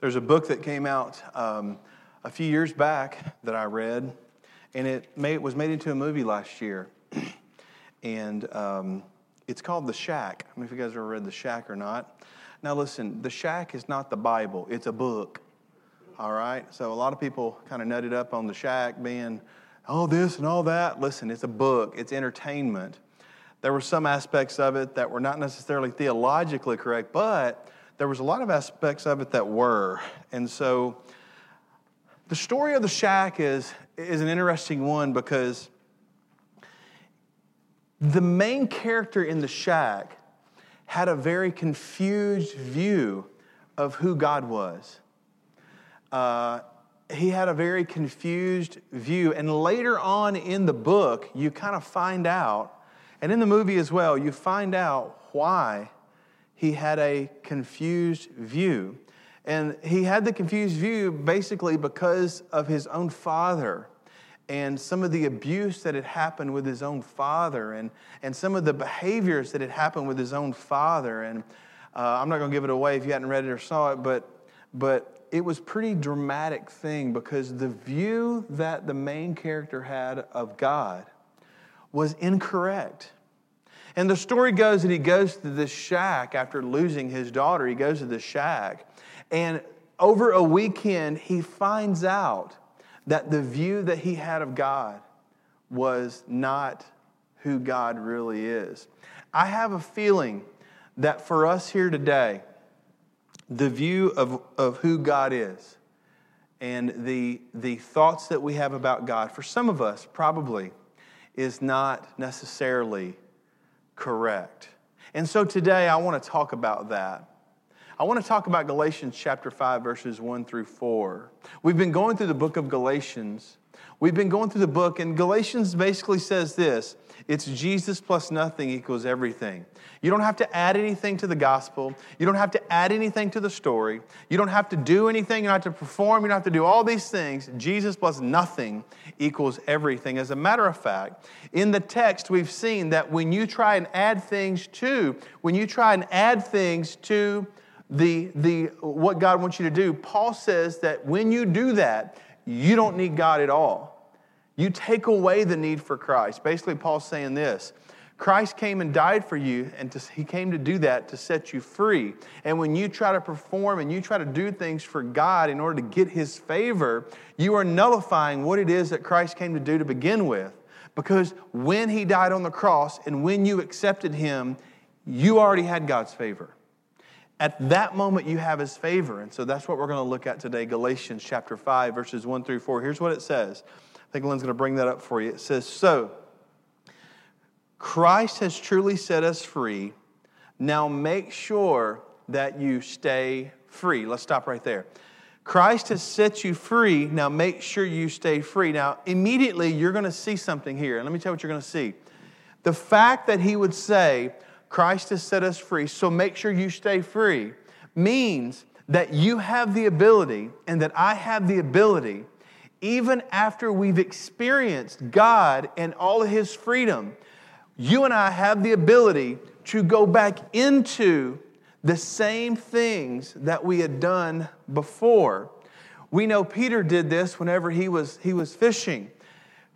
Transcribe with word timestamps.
There's 0.00 0.14
a 0.14 0.20
book 0.20 0.46
that 0.46 0.62
came 0.62 0.86
out 0.86 1.20
um, 1.34 1.76
a 2.22 2.30
few 2.30 2.46
years 2.46 2.72
back 2.72 3.36
that 3.42 3.56
I 3.56 3.64
read, 3.64 4.12
and 4.72 4.86
it 4.86 5.08
made, 5.16 5.38
was 5.38 5.56
made 5.56 5.70
into 5.70 5.90
a 5.90 5.94
movie 5.96 6.22
last 6.22 6.60
year. 6.60 6.86
and 8.04 8.54
um, 8.54 9.02
it's 9.48 9.60
called 9.60 9.88
The 9.88 9.92
Shack. 9.92 10.44
I 10.44 10.48
don't 10.50 10.58
know 10.58 10.64
if 10.66 10.70
you 10.70 10.76
guys 10.78 10.92
ever 10.92 11.04
read 11.04 11.24
The 11.24 11.32
Shack 11.32 11.68
or 11.68 11.74
not. 11.74 12.22
Now, 12.62 12.74
listen, 12.76 13.22
The 13.22 13.30
Shack 13.30 13.74
is 13.74 13.88
not 13.88 14.08
the 14.08 14.16
Bible, 14.16 14.68
it's 14.70 14.86
a 14.86 14.92
book. 14.92 15.40
All 16.16 16.32
right? 16.32 16.64
So, 16.72 16.92
a 16.92 16.94
lot 16.94 17.12
of 17.12 17.18
people 17.18 17.58
kind 17.68 17.82
of 17.82 17.88
nutted 17.88 18.12
up 18.12 18.34
on 18.34 18.46
The 18.46 18.54
Shack 18.54 19.02
being 19.02 19.40
all 19.88 20.06
this 20.06 20.38
and 20.38 20.46
all 20.46 20.62
that. 20.62 21.00
Listen, 21.00 21.28
it's 21.28 21.42
a 21.42 21.48
book, 21.48 21.94
it's 21.96 22.12
entertainment. 22.12 23.00
There 23.62 23.72
were 23.72 23.80
some 23.80 24.06
aspects 24.06 24.60
of 24.60 24.76
it 24.76 24.94
that 24.94 25.10
were 25.10 25.18
not 25.18 25.40
necessarily 25.40 25.90
theologically 25.90 26.76
correct, 26.76 27.12
but 27.12 27.68
there 27.98 28.08
was 28.08 28.20
a 28.20 28.24
lot 28.24 28.40
of 28.42 28.48
aspects 28.48 29.06
of 29.06 29.20
it 29.20 29.32
that 29.32 29.46
were. 29.46 30.00
And 30.30 30.48
so, 30.48 30.96
the 32.28 32.36
story 32.36 32.74
of 32.74 32.82
the 32.82 32.88
shack 32.88 33.40
is, 33.40 33.72
is 33.96 34.20
an 34.20 34.28
interesting 34.28 34.86
one 34.86 35.12
because 35.12 35.68
the 38.00 38.20
main 38.20 38.68
character 38.68 39.24
in 39.24 39.40
the 39.40 39.48
shack 39.48 40.16
had 40.86 41.08
a 41.08 41.16
very 41.16 41.50
confused 41.50 42.54
view 42.54 43.26
of 43.76 43.96
who 43.96 44.14
God 44.14 44.44
was. 44.44 45.00
Uh, 46.12 46.60
he 47.12 47.30
had 47.30 47.48
a 47.48 47.54
very 47.54 47.84
confused 47.84 48.78
view. 48.92 49.32
And 49.32 49.62
later 49.62 49.98
on 49.98 50.36
in 50.36 50.66
the 50.66 50.72
book, 50.72 51.30
you 51.34 51.50
kind 51.50 51.74
of 51.74 51.82
find 51.82 52.26
out, 52.26 52.74
and 53.20 53.32
in 53.32 53.40
the 53.40 53.46
movie 53.46 53.76
as 53.76 53.90
well, 53.90 54.16
you 54.16 54.30
find 54.30 54.74
out 54.74 55.20
why 55.32 55.90
he 56.58 56.72
had 56.72 56.98
a 56.98 57.30
confused 57.44 58.30
view. 58.32 58.98
And 59.44 59.76
he 59.84 60.02
had 60.02 60.24
the 60.24 60.32
confused 60.32 60.74
view 60.74 61.12
basically 61.12 61.76
because 61.76 62.42
of 62.50 62.66
his 62.66 62.88
own 62.88 63.10
father 63.10 63.86
and 64.48 64.78
some 64.78 65.04
of 65.04 65.12
the 65.12 65.26
abuse 65.26 65.84
that 65.84 65.94
had 65.94 66.02
happened 66.02 66.52
with 66.52 66.66
his 66.66 66.82
own 66.82 67.00
father 67.00 67.74
and, 67.74 67.92
and 68.24 68.34
some 68.34 68.56
of 68.56 68.64
the 68.64 68.72
behaviors 68.72 69.52
that 69.52 69.60
had 69.60 69.70
happened 69.70 70.08
with 70.08 70.18
his 70.18 70.32
own 70.32 70.52
father. 70.52 71.22
And 71.22 71.44
uh, 71.94 72.18
I'm 72.20 72.28
not 72.28 72.38
going 72.38 72.50
to 72.50 72.56
give 72.56 72.64
it 72.64 72.70
away 72.70 72.96
if 72.96 73.06
you 73.06 73.12
hadn't 73.12 73.28
read 73.28 73.44
it 73.44 73.50
or 73.50 73.58
saw 73.58 73.92
it, 73.92 74.02
but, 74.02 74.28
but 74.74 75.28
it 75.30 75.44
was 75.44 75.60
pretty 75.60 75.94
dramatic 75.94 76.68
thing 76.68 77.12
because 77.12 77.56
the 77.56 77.68
view 77.68 78.44
that 78.50 78.88
the 78.88 78.94
main 78.94 79.36
character 79.36 79.80
had 79.80 80.26
of 80.32 80.56
God 80.56 81.06
was 81.92 82.14
incorrect. 82.14 83.12
And 83.96 84.08
the 84.08 84.16
story 84.16 84.52
goes 84.52 84.82
that 84.82 84.90
he 84.90 84.98
goes 84.98 85.36
to 85.36 85.50
this 85.50 85.70
shack 85.70 86.34
after 86.34 86.62
losing 86.62 87.10
his 87.10 87.30
daughter. 87.30 87.66
He 87.66 87.74
goes 87.74 87.98
to 87.98 88.06
the 88.06 88.18
shack. 88.18 88.86
And 89.30 89.60
over 89.98 90.30
a 90.30 90.42
weekend, 90.42 91.18
he 91.18 91.40
finds 91.40 92.04
out 92.04 92.54
that 93.06 93.30
the 93.30 93.42
view 93.42 93.82
that 93.82 93.98
he 93.98 94.14
had 94.14 94.42
of 94.42 94.54
God 94.54 95.00
was 95.70 96.22
not 96.26 96.84
who 97.38 97.58
God 97.58 97.98
really 97.98 98.46
is. 98.46 98.86
I 99.32 99.46
have 99.46 99.72
a 99.72 99.80
feeling 99.80 100.44
that 100.96 101.26
for 101.26 101.46
us 101.46 101.70
here 101.70 101.90
today, 101.90 102.42
the 103.48 103.70
view 103.70 104.08
of, 104.16 104.42
of 104.56 104.78
who 104.78 104.98
God 104.98 105.32
is 105.32 105.76
and 106.60 107.06
the, 107.06 107.40
the 107.54 107.76
thoughts 107.76 108.28
that 108.28 108.42
we 108.42 108.54
have 108.54 108.72
about 108.72 109.06
God, 109.06 109.32
for 109.32 109.42
some 109.42 109.68
of 109.68 109.80
us 109.80 110.06
probably, 110.12 110.72
is 111.34 111.62
not 111.62 112.18
necessarily 112.18 113.14
correct. 113.98 114.68
And 115.14 115.28
so 115.28 115.44
today 115.44 115.88
I 115.88 115.96
want 115.96 116.22
to 116.22 116.28
talk 116.28 116.52
about 116.52 116.88
that. 116.90 117.28
I 117.98 118.04
want 118.04 118.22
to 118.22 118.26
talk 118.26 118.46
about 118.46 118.66
Galatians 118.68 119.16
chapter 119.16 119.50
5, 119.50 119.82
verses 119.82 120.20
1 120.20 120.44
through 120.44 120.66
4. 120.66 121.32
We've 121.62 121.76
been 121.76 121.90
going 121.90 122.16
through 122.16 122.28
the 122.28 122.34
book 122.34 122.56
of 122.56 122.68
Galatians. 122.68 123.58
We've 124.00 124.14
been 124.14 124.28
going 124.28 124.50
through 124.50 124.60
the 124.60 124.68
book, 124.68 125.00
and 125.00 125.16
Galatians 125.16 125.74
basically 125.74 126.20
says 126.20 126.54
this 126.54 126.96
it's 127.26 127.46
Jesus 127.46 128.00
plus 128.00 128.30
nothing 128.30 128.70
equals 128.70 129.04
everything. 129.04 129.66
You 130.00 130.10
don't 130.10 130.20
have 130.20 130.36
to 130.36 130.56
add 130.56 130.76
anything 130.76 131.16
to 131.18 131.26
the 131.26 131.34
gospel. 131.34 131.92
You 132.18 132.24
don't 132.24 132.36
have 132.36 132.52
to 132.52 132.72
add 132.72 132.92
anything 132.92 133.30
to 133.32 133.40
the 133.40 133.50
story. 133.50 134.00
You 134.30 134.38
don't 134.38 134.48
have 134.48 134.68
to 134.68 134.76
do 134.76 135.08
anything. 135.08 135.42
You 135.42 135.48
don't 135.48 135.62
have 135.62 135.74
to 135.74 135.78
perform. 135.78 136.22
You 136.22 136.28
don't 136.28 136.36
have 136.36 136.44
to 136.44 136.50
do 136.50 136.64
all 136.64 136.84
these 136.84 137.10
things. 137.10 137.50
Jesus 137.56 137.96
plus 137.96 138.20
nothing 138.20 138.84
equals 139.18 139.58
everything. 139.66 140.16
As 140.16 140.30
a 140.30 140.36
matter 140.36 140.66
of 140.66 140.76
fact, 140.76 141.28
in 141.52 141.72
the 141.72 141.80
text, 141.80 142.30
we've 142.30 142.50
seen 142.50 142.90
that 142.90 143.10
when 143.10 143.32
you 143.32 143.46
try 143.46 143.74
and 143.76 143.88
add 143.92 144.22
things 144.22 144.68
to, 144.68 145.16
when 145.40 145.56
you 145.56 145.66
try 145.66 145.94
and 145.94 146.06
add 146.12 146.46
things 146.46 146.96
to 146.96 147.46
the, 147.90 148.30
the, 148.34 148.66
what 148.80 149.18
God 149.18 149.40
wants 149.40 149.58
you 149.58 149.68
to 149.68 149.74
do, 149.74 149.92
Paul 149.92 150.32
says 150.32 150.78
that 150.78 151.04
when 151.04 151.32
you 151.32 151.44
do 151.44 151.72
that, 151.72 152.16
you 152.48 152.76
don't 152.76 152.96
need 152.96 153.14
God 153.14 153.42
at 153.42 153.50
all. 153.50 154.10
You 154.56 154.70
take 154.70 155.06
away 155.06 155.44
the 155.44 155.56
need 155.56 155.82
for 155.82 155.98
Christ. 155.98 156.42
Basically, 156.42 156.74
Paul's 156.74 157.06
saying 157.06 157.34
this 157.34 157.74
Christ 158.16 158.56
came 158.56 158.80
and 158.80 158.92
died 158.92 159.22
for 159.24 159.36
you, 159.36 159.70
and 159.76 159.92
to, 159.92 160.00
he 160.12 160.24
came 160.24 160.50
to 160.50 160.58
do 160.58 160.78
that 160.78 161.08
to 161.08 161.16
set 161.18 161.52
you 161.52 161.60
free. 161.60 162.14
And 162.44 162.58
when 162.58 162.74
you 162.74 162.88
try 162.88 163.12
to 163.12 163.20
perform 163.20 163.80
and 163.80 163.92
you 163.92 164.00
try 164.00 164.16
to 164.16 164.24
do 164.24 164.50
things 164.50 164.82
for 164.82 165.02
God 165.02 165.50
in 165.50 165.60
order 165.60 165.82
to 165.82 165.86
get 165.86 166.08
his 166.08 166.38
favor, 166.38 167.06
you 167.36 167.52
are 167.54 167.64
nullifying 167.64 168.44
what 168.44 168.58
it 168.58 168.70
is 168.70 168.88
that 168.90 169.02
Christ 169.02 169.36
came 169.36 169.52
to 169.52 169.60
do 169.60 169.76
to 169.76 169.84
begin 169.84 170.26
with. 170.26 170.52
Because 170.94 171.34
when 171.52 171.90
he 171.90 172.06
died 172.06 172.32
on 172.32 172.42
the 172.42 172.50
cross 172.50 172.98
and 173.06 173.22
when 173.22 173.44
you 173.44 173.60
accepted 173.60 174.14
him, 174.14 174.56
you 175.06 175.38
already 175.38 175.62
had 175.64 175.86
God's 175.86 176.14
favor. 176.14 176.54
At 177.40 177.68
that 177.68 177.96
moment, 177.96 178.26
you 178.26 178.38
have 178.38 178.58
his 178.58 178.76
favor. 178.76 179.20
And 179.20 179.32
so 179.32 179.44
that's 179.44 179.68
what 179.68 179.78
we're 179.78 179.86
going 179.86 179.98
to 179.98 180.02
look 180.02 180.26
at 180.26 180.40
today 180.40 180.66
Galatians 180.66 181.22
chapter 181.22 181.56
5, 181.56 181.94
verses 181.94 182.26
1 182.26 182.44
through 182.44 182.58
4. 182.58 182.82
Here's 182.82 183.00
what 183.00 183.12
it 183.12 183.22
says. 183.22 183.62
I 183.94 184.12
think 184.12 184.24
Lynn's 184.24 184.42
going 184.42 184.48
to 184.48 184.54
bring 184.54 184.74
that 184.76 184.88
up 184.88 185.00
for 185.00 185.20
you. 185.20 185.30
It 185.30 185.40
says, 185.40 185.66
So, 185.66 186.10
Christ 187.78 188.40
has 188.40 188.58
truly 188.58 188.96
set 188.96 189.22
us 189.22 189.42
free. 189.42 189.92
Now 190.58 190.88
make 190.88 191.30
sure 191.30 192.02
that 192.28 192.60
you 192.60 192.80
stay 192.80 193.52
free. 193.68 194.04
Let's 194.04 194.22
stop 194.22 194.48
right 194.48 194.62
there. 194.64 194.86
Christ 195.44 195.88
has 195.88 196.02
set 196.02 196.42
you 196.44 196.54
free. 196.54 197.06
Now 197.06 197.28
make 197.28 197.62
sure 197.62 197.84
you 197.84 198.08
stay 198.08 198.40
free. 198.40 198.72
Now, 198.72 198.98
immediately, 199.06 199.72
you're 199.72 199.92
going 199.92 200.04
to 200.04 200.12
see 200.12 200.36
something 200.36 200.76
here. 200.76 200.98
And 200.98 201.06
let 201.06 201.12
me 201.12 201.18
tell 201.18 201.30
you 201.30 201.34
what 201.34 201.42
you're 201.42 201.50
going 201.50 201.62
to 201.62 201.66
see. 201.66 201.94
The 202.64 202.72
fact 202.72 203.28
that 203.28 203.40
he 203.40 203.54
would 203.54 203.72
say, 203.72 204.32
Christ 204.68 205.10
has 205.10 205.22
set 205.22 205.42
us 205.42 205.58
free, 205.58 205.86
so 205.86 206.10
make 206.10 206.36
sure 206.36 206.52
you 206.52 206.70
stay 206.70 207.00
free, 207.00 207.52
means 207.94 208.64
that 208.88 209.12
you 209.12 209.38
have 209.38 209.74
the 209.74 209.86
ability 209.86 210.50
and 210.66 210.80
that 210.82 210.92
I 210.94 211.14
have 211.14 211.48
the 211.48 211.58
ability, 211.58 212.24
even 212.80 213.22
after 213.32 213.72
we've 213.72 213.98
experienced 213.98 215.10
God 215.10 215.68
and 215.76 215.94
all 215.94 216.22
of 216.22 216.30
His 216.30 216.54
freedom, 216.54 217.16
you 217.76 218.04
and 218.04 218.14
I 218.14 218.30
have 218.30 218.62
the 218.62 218.72
ability 218.72 219.38
to 219.66 219.82
go 219.82 220.06
back 220.06 220.38
into 220.54 221.38
the 221.84 221.96
same 221.96 222.56
things 222.56 223.34
that 223.36 223.64
we 223.64 223.80
had 223.80 224.00
done 224.00 224.48
before. 224.72 225.50
We 226.10 226.26
know 226.26 226.42
Peter 226.42 226.82
did 226.82 227.10
this 227.10 227.38
whenever 227.38 227.70
he 227.70 227.88
was, 227.88 228.18
he 228.22 228.32
was 228.32 228.54
fishing. 228.54 229.10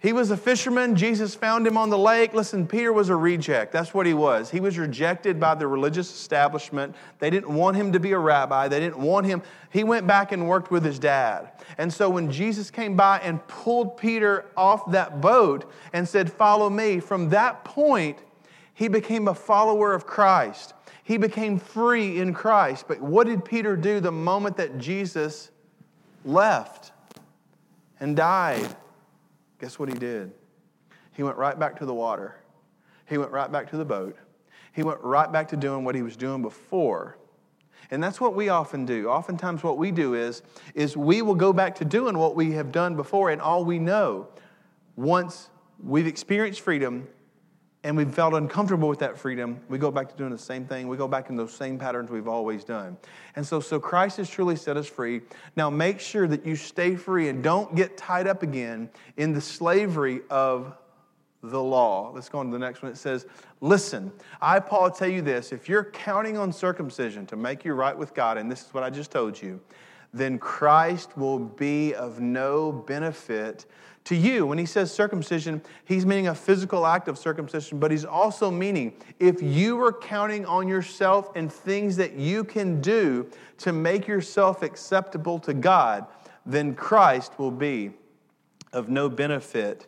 He 0.03 0.13
was 0.13 0.33
a 0.33 0.37
fisherman. 0.37 0.97
Jesus 0.97 1.37
found 1.37 1.65
him 1.65 1.77
on 1.77 1.89
the 1.89 1.97
lake. 1.97 2.35
Listen, 2.35 2.67
Peter 2.67 2.93
was 2.93 3.09
a 3.09 3.15
reject. 3.15 3.71
That's 3.71 3.95
what 3.95 4.05
he 4.05 4.15
was. 4.15 4.51
He 4.51 4.59
was 4.59 4.77
rejected 4.77 5.39
by 5.39 5.55
the 5.55 5.69
religious 5.69 6.13
establishment. 6.13 6.97
They 7.21 7.31
didn't 7.31 7.55
want 7.55 7.77
him 7.77 7.93
to 7.93 8.01
be 8.01 8.11
a 8.11 8.19
rabbi. 8.19 8.67
They 8.67 8.81
didn't 8.81 8.99
want 8.99 9.27
him. 9.27 9.43
He 9.71 9.85
went 9.85 10.09
back 10.09 10.33
and 10.33 10.49
worked 10.49 10.73
with 10.73 10.85
his 10.85 10.99
dad. 10.99 11.53
And 11.79 11.93
so 11.93 12.11
when 12.11 12.33
Jesus 12.33 12.69
came 12.69 12.97
by 12.97 13.21
and 13.21 13.47
pulled 13.47 13.97
Peter 13.97 14.47
off 14.57 14.91
that 14.91 15.21
boat 15.21 15.71
and 15.93 16.09
said, 16.09 16.33
Follow 16.33 16.69
me, 16.69 16.99
from 16.99 17.29
that 17.29 17.62
point, 17.62 18.19
he 18.75 18.89
became 18.89 19.29
a 19.29 19.35
follower 19.35 19.95
of 19.95 20.05
Christ. 20.05 20.75
He 21.05 21.17
became 21.17 21.61
free 21.61 22.19
in 22.19 22.35
Christ. 22.35 22.87
But 22.89 23.01
what 23.01 23.29
did 23.29 23.45
Peter 23.45 23.77
do 23.77 24.01
the 24.01 24.11
moment 24.11 24.57
that 24.57 24.79
Jesus 24.79 25.53
left 26.25 26.91
and 28.00 28.17
died? 28.17 28.76
Guess 29.62 29.79
what 29.79 29.88
he 29.88 29.94
did? 29.94 30.32
He 31.12 31.23
went 31.23 31.37
right 31.37 31.56
back 31.56 31.79
to 31.79 31.87
the 31.87 31.94
water. 31.94 32.35
He 33.09 33.17
went 33.17 33.31
right 33.31 33.50
back 33.50 33.70
to 33.70 33.76
the 33.76 33.85
boat. 33.85 34.17
He 34.73 34.82
went 34.82 35.00
right 35.03 35.31
back 35.31 35.47
to 35.50 35.56
doing 35.56 35.85
what 35.85 35.94
he 35.94 36.03
was 36.03 36.17
doing 36.17 36.43
before. 36.43 37.17
And 37.93 38.03
that's 38.03 38.20
what 38.20 38.35
we 38.35 38.49
often 38.49 38.85
do. 38.85 39.09
Oftentimes 39.09 39.62
what 39.62 39.79
we 39.79 39.93
do 39.93 40.14
is 40.14 40.43
is 40.75 40.97
we 40.97 41.23
will 41.23 41.37
go 41.37 41.53
back 41.53 41.76
to 41.76 41.85
doing 41.85 42.19
what 42.19 42.35
we 42.35 42.50
have 42.53 42.73
done 42.73 42.97
before 42.97 43.31
and 43.31 43.41
all 43.41 43.64
we 43.64 43.79
know 43.79 44.26
once 44.97 45.49
we've 45.81 46.09
experienced 46.09 46.61
freedom 46.61 47.06
and 47.84 47.96
we've 47.96 48.12
felt 48.14 48.34
uncomfortable 48.34 48.88
with 48.88 49.00
that 49.00 49.19
freedom, 49.19 49.61
we 49.69 49.76
go 49.76 49.90
back 49.90 50.08
to 50.08 50.17
doing 50.17 50.31
the 50.31 50.38
same 50.38 50.64
thing. 50.64 50.87
We 50.87 50.96
go 50.96 51.08
back 51.08 51.31
in 51.31 51.37
those 51.37 51.52
same 51.52 51.79
patterns 51.79 52.11
we've 52.11 52.29
always 52.29 52.62
done. 52.62 52.96
And 53.34 53.44
so, 53.44 53.58
so 53.58 53.81
Christ 53.81 54.19
has 54.19 54.31
truly 54.31 54.55
set 54.55 54.76
us 54.76 54.87
free. 54.87 55.23
Now 55.56 55.69
make 55.69 55.99
sure 55.99 56.29
that 56.29 56.46
you 56.46 56.55
stay 56.55 56.94
free 56.94 57.29
and 57.29 57.43
don't 57.43 57.75
get 57.75 57.96
tied 57.96 58.29
up 58.29 58.43
again 58.43 58.88
in 59.17 59.32
the 59.32 59.40
slavery 59.40 60.20
of 60.31 60.76
the 61.43 61.61
law. 61.61 62.12
Let's 62.14 62.29
go 62.29 62.38
on 62.38 62.46
to 62.46 62.52
the 62.52 62.58
next 62.58 62.82
one. 62.82 62.93
It 62.93 62.99
says, 62.99 63.26
Listen, 63.61 64.12
I, 64.40 64.61
Paul, 64.61 64.90
tell 64.90 65.08
you 65.08 65.23
this 65.23 65.52
if 65.52 65.69
you're 65.69 65.85
counting 65.85 66.38
on 66.38 66.52
circumcision 66.52 67.26
to 67.26 67.37
make 67.37 67.64
you 67.64 67.75
right 67.75 67.96
with 67.96 68.14
God, 68.14 68.38
and 68.38 68.50
this 68.50 68.64
is 68.64 68.75
what 68.75 68.85
I 68.85 68.90
just 68.90 69.11
told 69.11 69.40
you, 69.40 69.61
then 70.14 70.38
Christ 70.38 71.17
will 71.17 71.38
be 71.38 71.94
of 71.94 72.20
no 72.20 72.70
benefit 72.70 73.67
to 74.04 74.16
you. 74.16 74.46
When 74.46 74.58
he 74.58 74.66
says 74.66 74.93
circumcision, 74.93 75.62
he's 75.84 76.04
meaning 76.04 76.28
a 76.28 76.34
physical 76.34 76.87
act 76.87 77.08
of 77.08 77.19
circumcision, 77.19 77.78
but 77.78 77.90
he's 77.90 78.04
also 78.04 78.50
meaning 78.50 78.93
if 79.20 79.40
you 79.40 79.81
are 79.82 79.93
counting 79.93 80.44
on 80.46 80.69
yourself 80.69 81.31
and 81.37 81.52
things 81.52 81.96
that 81.96 82.14
you 82.14 82.44
can 82.44 82.81
do 82.81 83.28
to 83.58 83.72
make 83.72 84.08
yourself 84.08 84.62
acceptable 84.62 85.38
to 85.40 85.54
God, 85.54 86.06
then 86.44 86.75
Christ 86.75 87.38
will 87.38 87.52
be 87.52 87.93
of 88.72 88.88
no 88.88 89.08
benefit 89.08 89.87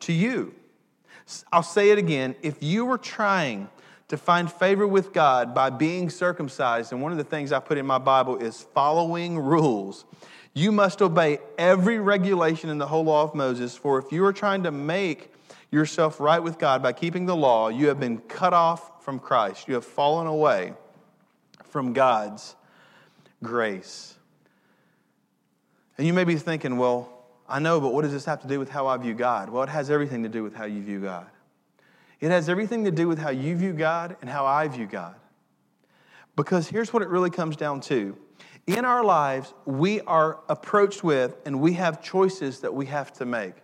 to 0.00 0.12
you. 0.12 0.54
I'll 1.50 1.62
say 1.62 1.90
it 1.90 1.98
again. 1.98 2.36
If 2.42 2.62
you 2.62 2.84
were 2.84 2.98
trying 2.98 3.68
to 4.08 4.16
find 4.16 4.50
favor 4.50 4.86
with 4.86 5.12
God 5.12 5.54
by 5.54 5.70
being 5.70 6.10
circumcised, 6.10 6.92
and 6.92 7.02
one 7.02 7.10
of 7.10 7.18
the 7.18 7.24
things 7.24 7.50
I 7.52 7.58
put 7.58 7.78
in 7.78 7.86
my 7.86 7.98
Bible 7.98 8.36
is 8.36 8.62
following 8.74 9.38
rules. 9.38 10.04
You 10.56 10.72
must 10.72 11.02
obey 11.02 11.40
every 11.58 11.98
regulation 11.98 12.70
in 12.70 12.78
the 12.78 12.86
whole 12.86 13.04
law 13.04 13.24
of 13.24 13.34
Moses, 13.34 13.76
for 13.76 13.98
if 13.98 14.10
you 14.10 14.24
are 14.24 14.32
trying 14.32 14.62
to 14.62 14.70
make 14.70 15.30
yourself 15.70 16.18
right 16.18 16.42
with 16.42 16.58
God 16.58 16.82
by 16.82 16.94
keeping 16.94 17.26
the 17.26 17.36
law, 17.36 17.68
you 17.68 17.88
have 17.88 18.00
been 18.00 18.16
cut 18.16 18.54
off 18.54 19.04
from 19.04 19.18
Christ. 19.18 19.68
You 19.68 19.74
have 19.74 19.84
fallen 19.84 20.26
away 20.26 20.72
from 21.62 21.92
God's 21.92 22.56
grace. 23.42 24.14
And 25.98 26.06
you 26.06 26.14
may 26.14 26.24
be 26.24 26.36
thinking, 26.36 26.78
well, 26.78 27.26
I 27.46 27.58
know, 27.58 27.78
but 27.78 27.92
what 27.92 28.00
does 28.00 28.12
this 28.12 28.24
have 28.24 28.40
to 28.40 28.48
do 28.48 28.58
with 28.58 28.70
how 28.70 28.86
I 28.86 28.96
view 28.96 29.12
God? 29.12 29.50
Well, 29.50 29.62
it 29.62 29.68
has 29.68 29.90
everything 29.90 30.22
to 30.22 30.30
do 30.30 30.42
with 30.42 30.54
how 30.54 30.64
you 30.64 30.82
view 30.82 31.02
God. 31.02 31.26
It 32.18 32.30
has 32.30 32.48
everything 32.48 32.86
to 32.86 32.90
do 32.90 33.08
with 33.08 33.18
how 33.18 33.28
you 33.28 33.56
view 33.56 33.74
God 33.74 34.16
and 34.22 34.30
how 34.30 34.46
I 34.46 34.68
view 34.68 34.86
God. 34.86 35.16
Because 36.34 36.66
here's 36.68 36.94
what 36.94 37.02
it 37.02 37.10
really 37.10 37.28
comes 37.28 37.56
down 37.56 37.82
to 37.82 38.16
in 38.66 38.84
our 38.84 39.04
lives, 39.04 39.54
we 39.64 40.00
are 40.02 40.40
approached 40.48 41.04
with 41.04 41.36
and 41.44 41.60
we 41.60 41.74
have 41.74 42.02
choices 42.02 42.60
that 42.60 42.74
we 42.74 42.86
have 42.86 43.12
to 43.14 43.24
make. 43.24 43.54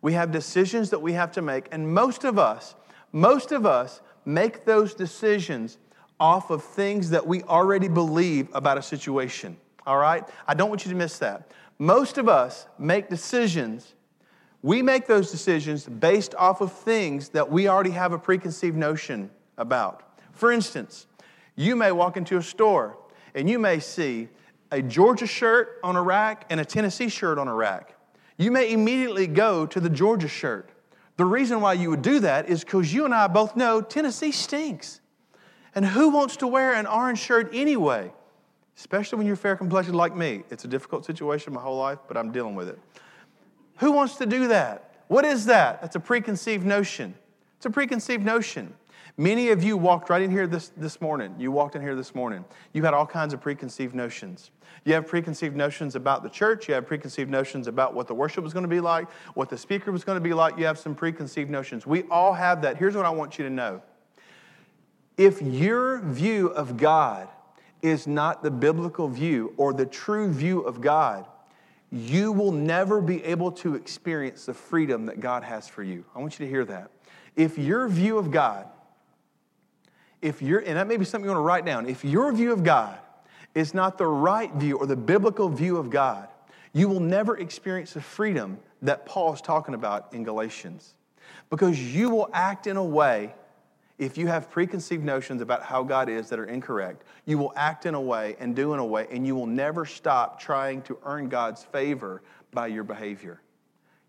We 0.00 0.14
have 0.14 0.32
decisions 0.32 0.90
that 0.90 1.00
we 1.00 1.12
have 1.12 1.30
to 1.32 1.42
make, 1.42 1.68
and 1.70 1.94
most 1.94 2.24
of 2.24 2.38
us, 2.38 2.74
most 3.12 3.52
of 3.52 3.64
us 3.64 4.00
make 4.24 4.64
those 4.64 4.94
decisions 4.94 5.78
off 6.18 6.50
of 6.50 6.64
things 6.64 7.10
that 7.10 7.26
we 7.26 7.42
already 7.44 7.88
believe 7.88 8.48
about 8.52 8.78
a 8.78 8.82
situation. 8.82 9.56
All 9.86 9.98
right? 9.98 10.24
I 10.46 10.54
don't 10.54 10.68
want 10.68 10.84
you 10.84 10.90
to 10.90 10.96
miss 10.96 11.18
that. 11.18 11.52
Most 11.78 12.18
of 12.18 12.28
us 12.28 12.66
make 12.78 13.08
decisions 13.08 13.94
we 14.62 14.80
make 14.80 15.06
those 15.08 15.30
decisions 15.30 15.84
based 15.86 16.36
off 16.36 16.60
of 16.60 16.72
things 16.72 17.30
that 17.30 17.50
we 17.50 17.66
already 17.66 17.90
have 17.90 18.12
a 18.12 18.18
preconceived 18.18 18.76
notion 18.76 19.28
about. 19.58 20.16
For 20.32 20.52
instance, 20.52 21.06
you 21.56 21.74
may 21.74 21.90
walk 21.90 22.16
into 22.16 22.36
a 22.36 22.42
store 22.42 22.96
and 23.34 23.48
you 23.48 23.58
may 23.58 23.80
see 23.80 24.28
a 24.70 24.82
Georgia 24.82 25.26
shirt 25.26 25.78
on 25.82 25.96
a 25.96 26.02
rack 26.02 26.46
and 26.50 26.60
a 26.60 26.64
Tennessee 26.64 27.08
shirt 27.08 27.38
on 27.38 27.48
a 27.48 27.54
rack. 27.54 27.94
You 28.38 28.50
may 28.50 28.72
immediately 28.72 29.26
go 29.26 29.66
to 29.66 29.80
the 29.80 29.90
Georgia 29.90 30.28
shirt. 30.28 30.70
The 31.16 31.24
reason 31.24 31.60
why 31.60 31.74
you 31.74 31.90
would 31.90 32.02
do 32.02 32.20
that 32.20 32.48
is 32.48 32.64
because 32.64 32.92
you 32.92 33.04
and 33.04 33.14
I 33.14 33.26
both 33.26 33.54
know 33.54 33.80
Tennessee 33.80 34.32
stinks. 34.32 35.00
And 35.74 35.84
who 35.84 36.08
wants 36.08 36.36
to 36.38 36.46
wear 36.46 36.72
an 36.74 36.86
orange 36.86 37.18
shirt 37.18 37.50
anyway? 37.52 38.10
Especially 38.76 39.18
when 39.18 39.26
you're 39.26 39.36
fair 39.36 39.56
complected 39.56 39.94
like 39.94 40.16
me. 40.16 40.42
It's 40.50 40.64
a 40.64 40.68
difficult 40.68 41.04
situation 41.04 41.52
my 41.52 41.60
whole 41.60 41.78
life, 41.78 41.98
but 42.08 42.16
I'm 42.16 42.32
dealing 42.32 42.54
with 42.54 42.68
it. 42.68 42.78
Who 43.76 43.92
wants 43.92 44.16
to 44.16 44.26
do 44.26 44.48
that? 44.48 45.04
What 45.08 45.24
is 45.24 45.46
that? 45.46 45.82
That's 45.82 45.96
a 45.96 46.00
preconceived 46.00 46.64
notion. 46.64 47.14
It's 47.56 47.66
a 47.66 47.70
preconceived 47.70 48.24
notion. 48.24 48.74
Many 49.18 49.50
of 49.50 49.62
you 49.62 49.76
walked 49.76 50.08
right 50.08 50.22
in 50.22 50.30
here 50.30 50.46
this, 50.46 50.68
this 50.76 51.00
morning. 51.00 51.34
You 51.38 51.52
walked 51.52 51.76
in 51.76 51.82
here 51.82 51.94
this 51.94 52.14
morning. 52.14 52.44
You 52.72 52.82
had 52.82 52.94
all 52.94 53.06
kinds 53.06 53.34
of 53.34 53.40
preconceived 53.40 53.94
notions. 53.94 54.50
You 54.84 54.94
have 54.94 55.06
preconceived 55.06 55.54
notions 55.54 55.94
about 55.94 56.22
the 56.22 56.30
church. 56.30 56.66
You 56.66 56.74
have 56.74 56.86
preconceived 56.86 57.30
notions 57.30 57.68
about 57.68 57.94
what 57.94 58.06
the 58.06 58.14
worship 58.14 58.42
was 58.42 58.54
going 58.54 58.64
to 58.64 58.68
be 58.68 58.80
like, 58.80 59.10
what 59.34 59.50
the 59.50 59.58
speaker 59.58 59.92
was 59.92 60.02
going 60.02 60.16
to 60.16 60.22
be 60.22 60.32
like. 60.32 60.56
You 60.56 60.64
have 60.64 60.78
some 60.78 60.94
preconceived 60.94 61.50
notions. 61.50 61.86
We 61.86 62.04
all 62.04 62.32
have 62.32 62.62
that. 62.62 62.78
Here's 62.78 62.96
what 62.96 63.04
I 63.04 63.10
want 63.10 63.38
you 63.38 63.44
to 63.44 63.50
know 63.50 63.82
if 65.18 65.42
your 65.42 66.00
view 66.00 66.48
of 66.48 66.78
God 66.78 67.28
is 67.82 68.06
not 68.06 68.42
the 68.42 68.50
biblical 68.50 69.08
view 69.08 69.52
or 69.56 69.74
the 69.74 69.84
true 69.86 70.32
view 70.32 70.60
of 70.60 70.80
God, 70.80 71.26
you 71.90 72.32
will 72.32 72.52
never 72.52 73.02
be 73.02 73.22
able 73.24 73.52
to 73.52 73.74
experience 73.74 74.46
the 74.46 74.54
freedom 74.54 75.04
that 75.06 75.20
God 75.20 75.42
has 75.42 75.68
for 75.68 75.82
you. 75.82 76.04
I 76.14 76.20
want 76.20 76.38
you 76.38 76.46
to 76.46 76.50
hear 76.50 76.64
that. 76.64 76.90
If 77.36 77.58
your 77.58 77.88
view 77.88 78.16
of 78.18 78.30
God, 78.30 78.66
if 80.22 80.40
you're, 80.40 80.60
and 80.60 80.76
that 80.76 80.86
may 80.86 80.96
be 80.96 81.04
something 81.04 81.28
you 81.28 81.34
want 81.34 81.42
to 81.42 81.46
write 81.46 81.66
down, 81.66 81.86
if 81.88 82.04
your 82.04 82.32
view 82.32 82.52
of 82.52 82.62
God 82.62 82.98
is 83.54 83.74
not 83.74 83.98
the 83.98 84.06
right 84.06 84.52
view 84.54 84.78
or 84.78 84.86
the 84.86 84.96
biblical 84.96 85.48
view 85.48 85.76
of 85.76 85.90
God, 85.90 86.28
you 86.72 86.88
will 86.88 87.00
never 87.00 87.36
experience 87.36 87.92
the 87.92 88.00
freedom 88.00 88.58
that 88.80 89.04
Paul 89.04 89.34
is 89.34 89.40
talking 89.40 89.74
about 89.74 90.12
in 90.14 90.24
Galatians. 90.24 90.94
Because 91.50 91.78
you 91.78 92.08
will 92.08 92.30
act 92.32 92.66
in 92.66 92.76
a 92.78 92.84
way 92.84 93.34
if 93.98 94.16
you 94.16 94.26
have 94.26 94.50
preconceived 94.50 95.04
notions 95.04 95.42
about 95.42 95.62
how 95.62 95.82
God 95.82 96.08
is 96.08 96.28
that 96.30 96.38
are 96.38 96.46
incorrect, 96.46 97.04
you 97.26 97.36
will 97.36 97.52
act 97.56 97.84
in 97.84 97.94
a 97.94 98.00
way 98.00 98.36
and 98.40 98.56
do 98.56 98.72
in 98.72 98.80
a 98.80 98.84
way, 98.84 99.06
and 99.10 99.26
you 99.26 99.34
will 99.34 99.46
never 99.46 99.84
stop 99.84 100.40
trying 100.40 100.82
to 100.82 100.98
earn 101.04 101.28
God's 101.28 101.62
favor 101.62 102.22
by 102.52 102.68
your 102.68 102.84
behavior. 102.84 103.40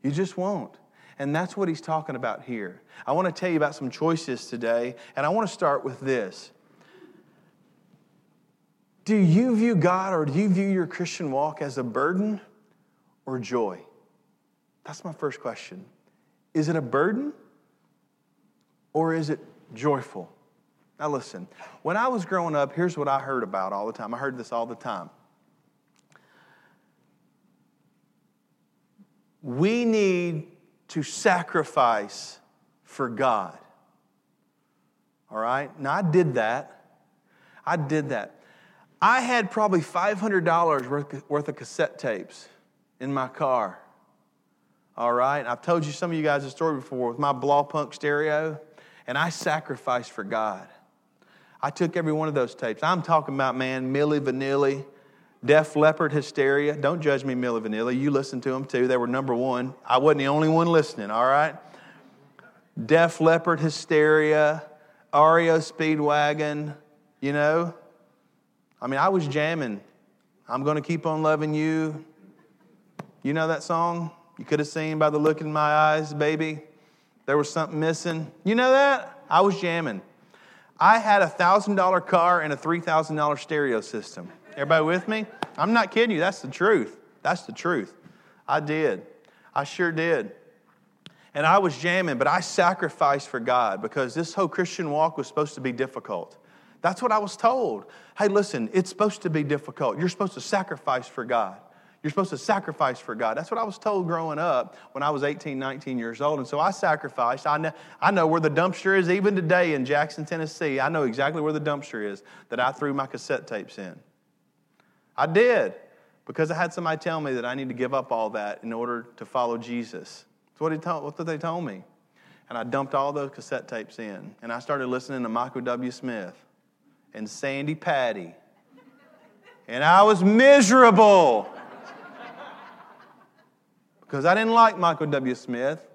You 0.01 0.11
just 0.11 0.37
won't. 0.37 0.77
And 1.19 1.35
that's 1.35 1.55
what 1.55 1.67
he's 1.67 1.81
talking 1.81 2.15
about 2.15 2.43
here. 2.43 2.81
I 3.05 3.11
want 3.11 3.27
to 3.27 3.31
tell 3.31 3.49
you 3.49 3.57
about 3.57 3.75
some 3.75 3.89
choices 3.89 4.47
today, 4.47 4.95
and 5.15 5.25
I 5.25 5.29
want 5.29 5.47
to 5.47 5.53
start 5.53 5.83
with 5.83 5.99
this. 5.99 6.51
Do 9.05 9.15
you 9.15 9.55
view 9.55 9.75
God 9.75 10.13
or 10.13 10.25
do 10.25 10.33
you 10.33 10.47
view 10.47 10.67
your 10.67 10.87
Christian 10.87 11.31
walk 11.31 11.61
as 11.61 11.77
a 11.77 11.83
burden 11.83 12.39
or 13.25 13.37
joy? 13.37 13.79
That's 14.85 15.03
my 15.03 15.11
first 15.11 15.41
question. 15.41 15.83
Is 16.53 16.69
it 16.69 16.75
a 16.75 16.81
burden 16.81 17.33
or 18.93 19.13
is 19.13 19.29
it 19.29 19.39
joyful. 19.73 20.31
Now, 20.99 21.09
listen, 21.09 21.47
when 21.81 21.97
I 21.97 22.07
was 22.07 22.25
growing 22.25 22.55
up, 22.55 22.73
here's 22.73 22.97
what 22.97 23.07
I 23.07 23.19
heard 23.19 23.43
about 23.43 23.73
all 23.73 23.87
the 23.87 23.93
time. 23.93 24.13
I 24.13 24.17
heard 24.17 24.37
this 24.37 24.51
all 24.51 24.65
the 24.65 24.75
time. 24.75 25.09
We 29.41 29.83
need 29.83 30.47
to 30.93 31.01
sacrifice 31.01 32.39
for 32.83 33.09
God. 33.09 33.57
All 35.31 35.39
right? 35.39 35.77
Now, 35.79 35.93
I 35.93 36.03
did 36.03 36.35
that. 36.35 36.85
I 37.65 37.77
did 37.77 38.09
that. 38.09 38.39
I 39.01 39.21
had 39.21 39.49
probably 39.49 39.81
$500 39.81 41.27
worth 41.27 41.47
of 41.49 41.55
cassette 41.55 41.97
tapes 41.97 42.47
in 42.99 43.11
my 43.11 43.27
car. 43.27 43.79
All 44.95 45.11
right? 45.11 45.43
I've 45.47 45.63
told 45.63 45.83
you 45.83 45.91
some 45.91 46.11
of 46.11 46.17
you 46.17 46.21
guys 46.21 46.43
a 46.43 46.51
story 46.51 46.75
before 46.75 47.09
with 47.09 47.17
my 47.17 47.33
Blaupunkt 47.33 47.95
stereo 47.95 48.61
and 49.07 49.17
I 49.17 49.29
sacrificed 49.29 50.11
for 50.11 50.23
God. 50.23 50.67
I 51.59 51.71
took 51.71 51.97
every 51.97 52.13
one 52.13 52.27
of 52.27 52.35
those 52.35 52.53
tapes. 52.53 52.83
I'm 52.83 53.01
talking 53.01 53.33
about, 53.33 53.55
man, 53.55 53.91
Milli 53.91 54.19
Vanilli, 54.19 54.85
Def 55.45 55.75
Leppard 55.75 56.13
Hysteria. 56.13 56.75
Don't 56.75 57.01
judge 57.01 57.25
me, 57.25 57.33
Milli 57.35 57.61
Vanilli. 57.61 57.99
You 57.99 58.11
listened 58.11 58.43
to 58.43 58.51
them 58.51 58.65
too. 58.65 58.87
They 58.87 58.97
were 58.97 59.07
number 59.07 59.35
one. 59.35 59.73
I 59.85 59.97
wasn't 59.97 60.19
the 60.19 60.27
only 60.27 60.47
one 60.47 60.67
listening, 60.67 61.11
all 61.11 61.25
right? 61.25 61.55
Def 62.85 63.19
Leppard 63.19 63.59
Hysteria, 63.59 64.63
REO 65.13 65.59
Speedwagon, 65.59 66.75
you 67.19 67.33
know? 67.33 67.73
I 68.81 68.87
mean, 68.87 68.99
I 68.99 69.09
was 69.09 69.27
jamming. 69.27 69.81
I'm 70.47 70.63
going 70.63 70.75
to 70.75 70.81
keep 70.81 71.05
on 71.05 71.21
loving 71.23 71.53
you. 71.53 72.03
You 73.21 73.33
know 73.33 73.47
that 73.47 73.63
song? 73.63 74.11
You 74.37 74.45
could 74.45 74.59
have 74.59 74.67
seen 74.67 74.97
by 74.97 75.09
the 75.09 75.17
look 75.17 75.41
in 75.41 75.51
my 75.51 75.59
eyes, 75.59 76.13
baby. 76.13 76.61
There 77.25 77.37
was 77.37 77.49
something 77.49 77.79
missing. 77.79 78.31
You 78.43 78.55
know 78.55 78.71
that? 78.71 79.23
I 79.29 79.41
was 79.41 79.59
jamming. 79.59 80.01
I 80.79 80.99
had 80.99 81.21
a 81.21 81.27
$1,000 81.27 82.07
car 82.07 82.41
and 82.41 82.51
a 82.51 82.57
$3,000 82.57 83.39
stereo 83.39 83.79
system. 83.81 84.29
Everybody 84.53 84.85
with 84.85 85.07
me? 85.07 85.25
I'm 85.57 85.73
not 85.73 85.91
kidding 85.91 86.11
you. 86.11 86.19
That's 86.19 86.41
the 86.41 86.47
truth. 86.47 86.97
That's 87.21 87.43
the 87.43 87.51
truth. 87.51 87.93
I 88.47 88.59
did. 88.59 89.05
I 89.53 89.63
sure 89.63 89.91
did. 89.91 90.31
And 91.33 91.45
I 91.45 91.57
was 91.57 91.77
jamming, 91.77 92.17
but 92.17 92.27
I 92.27 92.41
sacrificed 92.41 93.29
for 93.29 93.39
God 93.39 93.81
because 93.81 94.13
this 94.13 94.33
whole 94.33 94.47
Christian 94.47 94.91
walk 94.91 95.17
was 95.17 95.27
supposed 95.27 95.55
to 95.55 95.61
be 95.61 95.71
difficult. 95.71 96.37
That's 96.81 97.01
what 97.01 97.11
I 97.11 97.17
was 97.17 97.35
told. 97.35 97.85
Hey, 98.17 98.27
listen, 98.27 98.69
it's 98.73 98.89
supposed 98.89 99.23
to 99.23 99.29
be 99.29 99.43
difficult. 99.43 99.97
You're 99.97 100.09
supposed 100.09 100.33
to 100.33 100.41
sacrifice 100.41 101.07
for 101.07 101.25
God. 101.25 101.57
You're 102.03 102.09
supposed 102.09 102.31
to 102.31 102.37
sacrifice 102.37 102.99
for 102.99 103.15
God. 103.15 103.37
That's 103.37 103.49
what 103.49 103.59
I 103.59 103.63
was 103.63 103.77
told 103.77 104.05
growing 104.05 104.37
up 104.37 104.75
when 104.91 105.01
I 105.01 105.09
was 105.09 105.23
18, 105.23 105.57
19 105.57 105.97
years 105.97 106.19
old. 106.19 106.39
And 106.39 106.47
so 106.47 106.59
I 106.59 106.71
sacrificed. 106.71 107.47
I 107.47 107.57
know, 107.57 107.71
I 108.01 108.11
know 108.11 108.27
where 108.27 108.41
the 108.41 108.49
dumpster 108.49 108.99
is 108.99 109.09
even 109.09 109.35
today 109.35 109.73
in 109.73 109.85
Jackson, 109.85 110.25
Tennessee. 110.25 110.81
I 110.81 110.89
know 110.89 111.03
exactly 111.03 111.41
where 111.41 111.53
the 111.53 111.61
dumpster 111.61 112.05
is 112.05 112.21
that 112.49 112.59
I 112.59 112.73
threw 112.73 112.93
my 112.93 113.07
cassette 113.07 113.47
tapes 113.47 113.79
in. 113.79 113.97
I 115.15 115.25
did 115.27 115.73
because 116.25 116.51
I 116.51 116.55
had 116.55 116.73
somebody 116.73 116.97
tell 116.97 117.19
me 117.21 117.33
that 117.33 117.45
I 117.45 117.53
need 117.55 117.67
to 117.69 117.73
give 117.73 117.93
up 117.93 118.11
all 118.11 118.29
that 118.31 118.63
in 118.63 118.73
order 118.73 119.07
to 119.17 119.25
follow 119.25 119.57
Jesus. 119.57 120.25
That's 120.47 120.61
what, 120.61 120.71
he 120.71 120.77
told, 120.77 121.03
what 121.03 121.17
they 121.17 121.37
told 121.37 121.65
me. 121.65 121.83
And 122.49 122.57
I 122.57 122.63
dumped 122.63 122.93
all 122.93 123.13
those 123.13 123.31
cassette 123.31 123.67
tapes 123.67 123.99
in. 123.99 124.35
And 124.41 124.51
I 124.51 124.59
started 124.59 124.87
listening 124.87 125.23
to 125.23 125.29
Michael 125.29 125.61
W. 125.61 125.91
Smith 125.91 126.35
and 127.13 127.29
Sandi 127.29 127.75
Patty 127.75 128.33
And 129.67 129.83
I 129.83 130.03
was 130.03 130.23
miserable 130.23 131.47
because 134.01 134.25
I 134.25 134.35
didn't 134.35 134.53
like 134.53 134.77
Michael 134.77 135.07
W. 135.07 135.35
Smith. 135.35 135.85